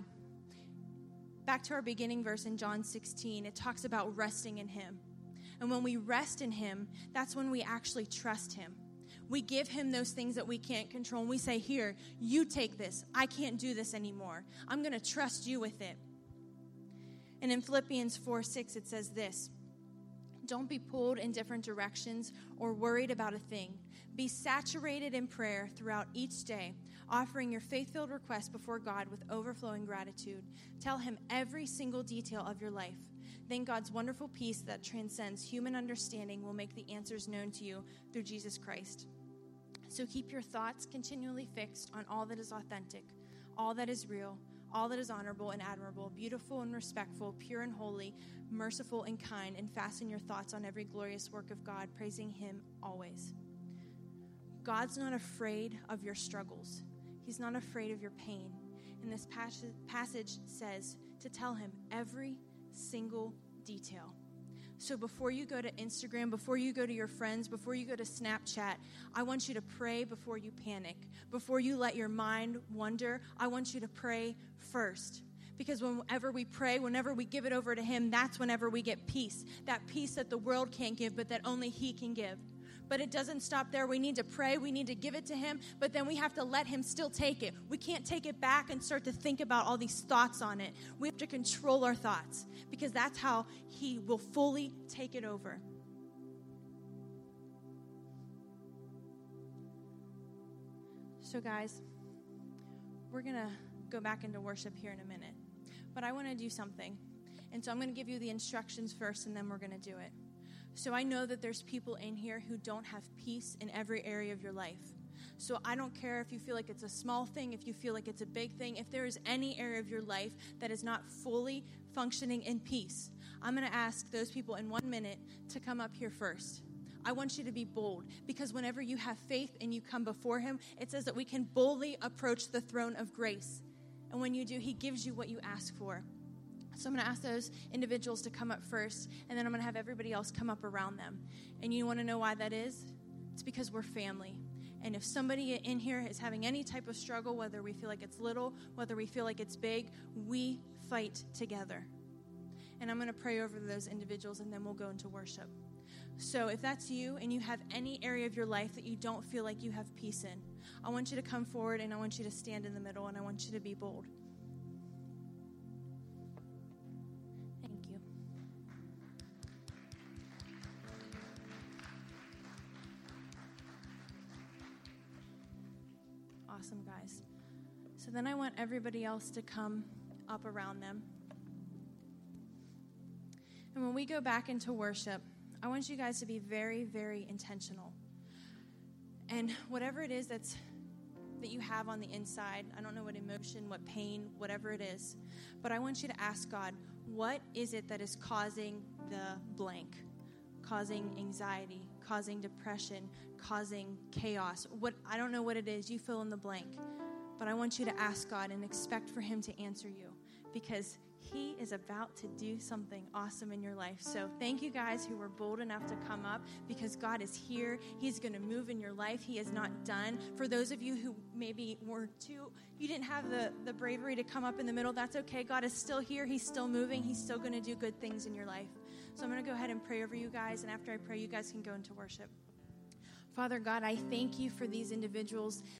Back 1.47 1.63
to 1.63 1.73
our 1.73 1.81
beginning 1.81 2.23
verse 2.23 2.45
in 2.45 2.57
John 2.57 2.83
16, 2.83 3.47
it 3.47 3.55
talks 3.55 3.85
about 3.85 4.15
resting 4.15 4.59
in 4.59 4.67
Him. 4.67 4.99
And 5.59 5.71
when 5.71 5.81
we 5.81 5.97
rest 5.97 6.43
in 6.43 6.51
Him, 6.51 6.87
that's 7.13 7.35
when 7.35 7.49
we 7.49 7.63
actually 7.63 8.05
trust 8.05 8.53
Him 8.53 8.75
we 9.29 9.41
give 9.41 9.67
him 9.67 9.91
those 9.91 10.11
things 10.11 10.35
that 10.35 10.47
we 10.47 10.57
can't 10.57 10.89
control 10.89 11.21
and 11.21 11.29
we 11.29 11.37
say, 11.37 11.57
Here, 11.59 11.95
you 12.19 12.45
take 12.45 12.77
this. 12.77 13.03
I 13.13 13.25
can't 13.25 13.57
do 13.57 13.73
this 13.73 13.93
anymore. 13.93 14.43
I'm 14.67 14.81
going 14.81 14.97
to 14.97 15.03
trust 15.03 15.47
you 15.47 15.59
with 15.59 15.81
it. 15.81 15.97
And 17.41 17.51
in 17.51 17.61
Philippians 17.61 18.17
4 18.17 18.43
6, 18.43 18.75
it 18.75 18.87
says 18.87 19.09
this 19.09 19.49
Don't 20.47 20.69
be 20.69 20.79
pulled 20.79 21.19
in 21.19 21.31
different 21.31 21.63
directions 21.63 22.31
or 22.57 22.73
worried 22.73 23.11
about 23.11 23.33
a 23.33 23.39
thing. 23.39 23.73
Be 24.15 24.27
saturated 24.27 25.13
in 25.13 25.27
prayer 25.27 25.69
throughout 25.75 26.07
each 26.13 26.43
day, 26.45 26.73
offering 27.09 27.51
your 27.51 27.61
faith 27.61 27.91
filled 27.91 28.11
requests 28.11 28.49
before 28.49 28.79
God 28.79 29.07
with 29.11 29.23
overflowing 29.29 29.85
gratitude. 29.85 30.43
Tell 30.79 30.97
Him 30.97 31.19
every 31.29 31.65
single 31.65 32.01
detail 32.01 32.45
of 32.47 32.61
your 32.61 32.71
life. 32.71 32.95
Then 33.49 33.63
God's 33.63 33.91
wonderful 33.91 34.29
peace 34.29 34.61
that 34.61 34.83
transcends 34.83 35.47
human 35.47 35.75
understanding 35.75 36.41
will 36.41 36.53
make 36.53 36.73
the 36.75 36.89
answers 36.91 37.27
known 37.27 37.51
to 37.51 37.63
you 37.63 37.83
through 38.11 38.23
Jesus 38.23 38.57
Christ. 38.57 39.07
So 39.89 40.05
keep 40.05 40.31
your 40.31 40.41
thoughts 40.41 40.85
continually 40.85 41.47
fixed 41.55 41.91
on 41.93 42.05
all 42.09 42.25
that 42.25 42.39
is 42.39 42.51
authentic, 42.51 43.03
all 43.57 43.73
that 43.75 43.89
is 43.89 44.09
real, 44.09 44.37
all 44.73 44.89
that 44.89 44.99
is 44.99 45.09
honorable 45.09 45.51
and 45.51 45.61
admirable, 45.61 46.11
beautiful 46.15 46.61
and 46.61 46.73
respectful, 46.73 47.35
pure 47.39 47.61
and 47.61 47.73
holy, 47.73 48.13
merciful 48.51 49.03
and 49.03 49.21
kind, 49.21 49.55
and 49.57 49.71
fasten 49.71 50.09
your 50.09 50.19
thoughts 50.19 50.53
on 50.53 50.65
every 50.65 50.83
glorious 50.83 51.31
work 51.31 51.51
of 51.51 51.63
God, 51.63 51.89
praising 51.95 52.31
Him 52.31 52.61
always. 52.83 53.33
God's 54.63 54.97
not 54.97 55.13
afraid 55.13 55.79
of 55.89 56.03
your 56.03 56.15
struggles, 56.15 56.83
He's 57.25 57.39
not 57.39 57.55
afraid 57.55 57.91
of 57.91 58.01
your 58.01 58.11
pain. 58.11 58.51
And 59.01 59.11
this 59.11 59.27
passage 59.87 60.39
says 60.45 60.97
to 61.21 61.29
tell 61.29 61.53
Him 61.53 61.71
every 61.91 62.37
single 62.73 63.33
detail. 63.63 64.13
So 64.79 64.95
before 64.95 65.31
you 65.31 65.45
go 65.45 65.61
to 65.61 65.71
Instagram, 65.73 66.29
before 66.29 66.55
you 66.55 66.71
go 66.71 66.85
to 66.85 66.93
your 66.93 67.07
friends, 67.07 67.47
before 67.47 67.73
you 67.73 67.85
go 67.85 67.95
to 67.95 68.03
Snapchat, 68.03 68.75
I 69.15 69.23
want 69.23 69.47
you 69.47 69.55
to 69.55 69.61
pray 69.61 70.03
before 70.03 70.37
you 70.37 70.51
panic. 70.65 70.95
Before 71.31 71.59
you 71.59 71.77
let 71.77 71.95
your 71.95 72.09
mind 72.09 72.61
wander, 72.73 73.21
I 73.39 73.47
want 73.47 73.73
you 73.73 73.79
to 73.81 73.87
pray 73.87 74.35
first. 74.71 75.23
Because 75.57 75.81
whenever 75.81 76.31
we 76.31 76.45
pray, 76.45 76.77
whenever 76.77 77.13
we 77.13 77.25
give 77.25 77.45
it 77.45 77.53
over 77.53 77.73
to 77.73 77.81
Him, 77.81 78.11
that's 78.11 78.37
whenever 78.37 78.69
we 78.69 78.83
get 78.83 79.07
peace. 79.07 79.43
That 79.65 79.85
peace 79.87 80.13
that 80.15 80.29
the 80.29 80.37
world 80.37 80.71
can't 80.71 80.95
give, 80.95 81.15
but 81.15 81.29
that 81.29 81.41
only 81.43 81.69
He 81.69 81.91
can 81.91 82.13
give. 82.13 82.37
But 82.89 83.01
it 83.01 83.11
doesn't 83.11 83.41
stop 83.41 83.71
there. 83.71 83.87
We 83.87 83.99
need 83.99 84.15
to 84.15 84.23
pray, 84.23 84.57
we 84.57 84.71
need 84.71 84.87
to 84.87 84.95
give 84.95 85.15
it 85.15 85.25
to 85.27 85.35
Him, 85.35 85.59
but 85.79 85.93
then 85.93 86.05
we 86.05 86.15
have 86.15 86.33
to 86.35 86.43
let 86.43 86.67
Him 86.67 86.83
still 86.83 87.09
take 87.09 87.43
it. 87.43 87.53
We 87.69 87.77
can't 87.77 88.05
take 88.05 88.25
it 88.25 88.39
back 88.39 88.69
and 88.69 88.81
start 88.81 89.03
to 89.05 89.11
think 89.11 89.41
about 89.41 89.65
all 89.65 89.77
these 89.77 90.01
thoughts 90.01 90.41
on 90.41 90.61
it. 90.61 90.73
We 90.99 91.07
have 91.07 91.17
to 91.17 91.27
control 91.27 91.83
our 91.83 91.95
thoughts 91.95 92.45
because 92.71 92.91
that's 92.91 93.19
how 93.19 93.45
He 93.67 93.99
will 93.99 94.17
fully 94.17 94.73
take 94.87 95.15
it 95.15 95.25
over. 95.25 95.59
So, 101.21 101.41
guys, 101.41 101.81
we're 103.11 103.21
going 103.21 103.35
to 103.35 103.49
go 103.89 103.99
back 103.99 104.23
into 104.23 104.39
worship 104.39 104.77
here 104.77 104.91
in 104.91 104.99
a 105.01 105.05
minute. 105.05 105.33
But 105.93 106.03
I 106.03 106.11
want 106.11 106.29
to 106.29 106.35
do 106.35 106.49
something. 106.49 106.97
And 107.51 107.63
so 107.63 107.71
I'm 107.71 107.77
going 107.77 107.89
to 107.89 107.95
give 107.95 108.07
you 108.07 108.19
the 108.19 108.29
instructions 108.29 108.93
first, 108.93 109.25
and 109.25 109.35
then 109.35 109.49
we're 109.49 109.57
going 109.57 109.71
to 109.71 109.77
do 109.77 109.97
it. 109.97 110.11
So 110.77 110.93
I 110.93 111.01
know 111.01 111.25
that 111.25 111.41
there's 111.41 111.63
people 111.63 111.95
in 111.95 112.15
here 112.15 112.43
who 112.47 112.55
don't 112.55 112.85
have 112.85 113.01
peace 113.17 113.57
in 113.59 113.71
every 113.71 114.05
area 114.05 114.31
of 114.31 114.43
your 114.43 114.51
life. 114.51 114.93
So 115.39 115.57
I 115.65 115.75
don't 115.75 115.93
care 115.99 116.21
if 116.21 116.31
you 116.31 116.37
feel 116.37 116.53
like 116.53 116.69
it's 116.69 116.83
a 116.83 116.89
small 116.89 117.25
thing, 117.25 117.53
if 117.53 117.65
you 117.65 117.73
feel 117.73 117.95
like 117.95 118.07
it's 118.07 118.21
a 118.21 118.27
big 118.27 118.51
thing, 118.53 118.77
if 118.77 118.91
there 118.91 119.03
is 119.03 119.19
any 119.25 119.59
area 119.59 119.79
of 119.79 119.89
your 119.89 120.03
life 120.03 120.33
that 120.59 120.69
is 120.69 120.83
not 120.83 121.09
fully 121.09 121.63
functioning 121.95 122.43
in 122.43 122.59
peace, 122.59 123.09
I'm 123.41 123.55
going 123.55 123.67
to 123.67 123.73
ask 123.73 124.11
those 124.11 124.29
people 124.29 124.53
in 124.53 124.69
one 124.69 124.87
minute 124.87 125.17
to 125.49 125.59
come 125.59 125.81
up 125.81 125.95
here 125.95 126.11
first. 126.11 126.61
I 127.03 127.11
want 127.11 127.39
you 127.39 127.43
to 127.45 127.51
be 127.51 127.65
bold 127.65 128.03
because 128.27 128.53
whenever 128.53 128.79
you 128.79 128.97
have 128.97 129.17
faith 129.17 129.57
and 129.59 129.73
you 129.73 129.81
come 129.81 130.03
before 130.03 130.37
Him, 130.37 130.59
it 130.79 130.91
says 130.91 131.05
that 131.05 131.15
we 131.15 131.25
can 131.25 131.45
boldly 131.55 131.97
approach 132.03 132.51
the 132.51 132.61
throne 132.61 132.95
of 132.97 133.15
grace. 133.15 133.63
And 134.11 134.21
when 134.21 134.35
you 134.35 134.45
do, 134.45 134.59
He 134.59 134.73
gives 134.73 135.07
you 135.07 135.15
what 135.15 135.27
you 135.27 135.39
ask 135.41 135.75
for. 135.75 136.03
So 136.77 136.87
I'm 136.87 136.93
going 136.93 137.03
to 137.03 137.09
ask 137.09 137.23
those 137.23 137.49
individuals 137.73 138.21
to 138.21 138.29
come 138.29 138.51
up 138.51 138.63
first, 138.63 139.09
and 139.29 139.37
then 139.37 139.47
I'm 139.47 139.51
going 139.51 139.61
to 139.61 139.65
have 139.65 139.75
everybody 139.75 140.13
else 140.13 140.29
come 140.31 140.47
up 140.47 140.63
around 140.63 140.97
them. 140.97 141.19
And 141.63 141.73
you 141.73 141.87
want 141.87 141.97
to 141.97 142.05
know 142.05 142.19
why 142.19 142.35
that 142.35 142.53
is? 142.53 142.85
It's 143.33 143.41
because 143.41 143.71
we're 143.71 143.81
family. 143.81 144.35
And 144.83 144.95
if 144.95 145.03
somebody 145.03 145.55
in 145.55 145.79
here 145.79 146.05
is 146.07 146.19
having 146.19 146.45
any 146.45 146.63
type 146.63 146.87
of 146.87 146.95
struggle, 146.95 147.35
whether 147.35 147.63
we 147.63 147.73
feel 147.73 147.89
like 147.89 148.03
it's 148.03 148.19
little, 148.19 148.53
whether 148.75 148.95
we 148.95 149.07
feel 149.07 149.25
like 149.25 149.39
it's 149.39 149.55
big, 149.55 149.89
we 150.27 150.59
fight 150.87 151.23
together. 151.33 151.83
And 152.79 152.91
I'm 152.91 152.97
going 152.97 153.07
to 153.07 153.13
pray 153.13 153.41
over 153.41 153.59
those 153.59 153.87
individuals, 153.87 154.39
and 154.39 154.53
then 154.53 154.63
we'll 154.63 154.75
go 154.75 154.89
into 154.89 155.09
worship. 155.09 155.47
So 156.19 156.47
if 156.47 156.61
that's 156.61 156.91
you 156.91 157.17
and 157.19 157.33
you 157.33 157.39
have 157.39 157.59
any 157.73 157.99
area 158.03 158.27
of 158.27 158.35
your 158.35 158.45
life 158.45 158.75
that 158.75 158.85
you 158.85 158.95
don't 158.95 159.25
feel 159.25 159.43
like 159.43 159.63
you 159.63 159.71
have 159.71 159.95
peace 159.95 160.23
in, 160.23 160.39
I 160.83 160.89
want 160.89 161.09
you 161.09 161.15
to 161.15 161.23
come 161.23 161.43
forward 161.43 161.81
and 161.81 161.91
I 161.91 161.97
want 161.97 162.19
you 162.19 162.25
to 162.25 162.31
stand 162.31 162.67
in 162.67 162.75
the 162.75 162.79
middle 162.79 163.07
and 163.07 163.17
I 163.17 163.21
want 163.21 163.45
you 163.47 163.51
to 163.53 163.59
be 163.59 163.73
bold. 163.73 164.05
Then 178.17 178.25
I 178.25 178.33
want 178.33 178.55
everybody 178.57 179.05
else 179.05 179.29
to 179.31 179.43
come 179.43 179.83
up 180.27 180.43
around 180.45 180.79
them. 180.79 181.03
And 183.75 183.85
when 183.85 183.93
we 183.93 184.05
go 184.05 184.19
back 184.19 184.49
into 184.49 184.73
worship, 184.73 185.21
I 185.61 185.67
want 185.67 185.87
you 185.87 185.95
guys 185.95 186.19
to 186.21 186.25
be 186.25 186.39
very, 186.39 186.83
very 186.83 187.27
intentional. 187.29 187.93
And 189.29 189.51
whatever 189.69 190.01
it 190.01 190.11
is 190.11 190.25
that's 190.25 190.57
that 191.41 191.51
you 191.51 191.59
have 191.59 191.87
on 191.87 191.99
the 191.99 192.11
inside, 192.11 192.65
I 192.75 192.81
don't 192.81 192.95
know 192.95 193.03
what 193.03 193.15
emotion, 193.15 193.69
what 193.69 193.85
pain, 193.85 194.31
whatever 194.39 194.71
it 194.71 194.81
is, 194.81 195.15
but 195.61 195.71
I 195.71 195.77
want 195.77 196.01
you 196.01 196.09
to 196.09 196.19
ask 196.19 196.49
God, 196.49 196.73
what 197.05 197.41
is 197.53 197.75
it 197.75 197.87
that 197.87 198.01
is 198.01 198.15
causing 198.15 198.81
the 199.11 199.39
blank? 199.55 199.95
causing 200.67 201.15
anxiety, 201.17 201.87
causing 202.05 202.41
depression, 202.41 203.09
causing 203.37 203.97
chaos. 204.11 204.67
What 204.79 204.93
I 205.09 205.17
don't 205.17 205.31
know 205.31 205.41
what 205.41 205.57
it 205.57 205.67
is, 205.67 205.89
you 205.89 205.99
fill 205.99 206.21
in 206.21 206.29
the 206.29 206.37
blank. 206.37 206.65
But 207.39 207.47
I 207.47 207.53
want 207.53 207.79
you 207.79 207.85
to 207.85 207.99
ask 207.99 208.29
God 208.29 208.51
and 208.51 208.63
expect 208.63 209.09
for 209.09 209.21
him 209.21 209.41
to 209.41 209.61
answer 209.61 209.87
you 209.87 210.07
because 210.53 210.97
he 211.31 211.55
is 211.59 211.71
about 211.71 212.15
to 212.17 212.27
do 212.27 212.59
something 212.59 213.05
awesome 213.13 213.51
in 213.51 213.61
your 213.61 213.75
life. 213.75 213.97
So, 213.99 214.29
thank 214.39 214.61
you 214.61 214.69
guys 214.69 215.05
who 215.05 215.17
were 215.17 215.29
bold 215.29 215.59
enough 215.59 215.85
to 215.87 215.95
come 216.07 216.25
up 216.25 216.41
because 216.67 216.95
God 216.95 217.21
is 217.21 217.35
here. 217.35 217.79
He's 217.99 218.19
going 218.19 218.33
to 218.33 218.39
move 218.39 218.69
in 218.69 218.79
your 218.79 218.93
life. 218.93 219.21
He 219.21 219.39
is 219.39 219.51
not 219.51 219.83
done. 219.83 220.19
For 220.35 220.47
those 220.47 220.71
of 220.71 220.81
you 220.81 220.95
who 220.95 221.15
maybe 221.35 221.77
were 221.85 222.07
too, 222.19 222.51
you 222.79 222.87
didn't 222.87 223.03
have 223.05 223.29
the, 223.29 223.51
the 223.65 223.73
bravery 223.73 224.15
to 224.15 224.23
come 224.23 224.45
up 224.45 224.59
in 224.59 224.65
the 224.65 224.73
middle, 224.73 224.93
that's 224.93 225.15
okay. 225.15 225.43
God 225.43 225.63
is 225.63 225.73
still 225.73 225.99
here. 225.99 226.25
He's 226.25 226.45
still 226.45 226.67
moving. 226.67 227.03
He's 227.03 227.21
still 227.21 227.39
going 227.39 227.53
to 227.53 227.61
do 227.61 227.75
good 227.75 227.99
things 227.99 228.25
in 228.25 228.33
your 228.33 228.45
life. 228.45 228.67
So, 229.15 229.23
I'm 229.23 229.31
going 229.31 229.43
to 229.43 229.49
go 229.49 229.55
ahead 229.55 229.69
and 229.69 229.83
pray 229.83 230.03
over 230.03 230.15
you 230.15 230.29
guys. 230.29 230.63
And 230.63 230.71
after 230.71 230.93
I 230.93 230.97
pray, 230.97 231.17
you 231.17 231.27
guys 231.27 231.51
can 231.51 231.61
go 231.61 231.73
into 231.73 231.93
worship. 231.93 232.29
Father 233.37 233.59
God, 233.59 233.83
I 233.83 233.95
thank 234.09 234.39
you 234.39 234.49
for 234.49 234.65
these 234.65 234.91
individuals 234.91 235.61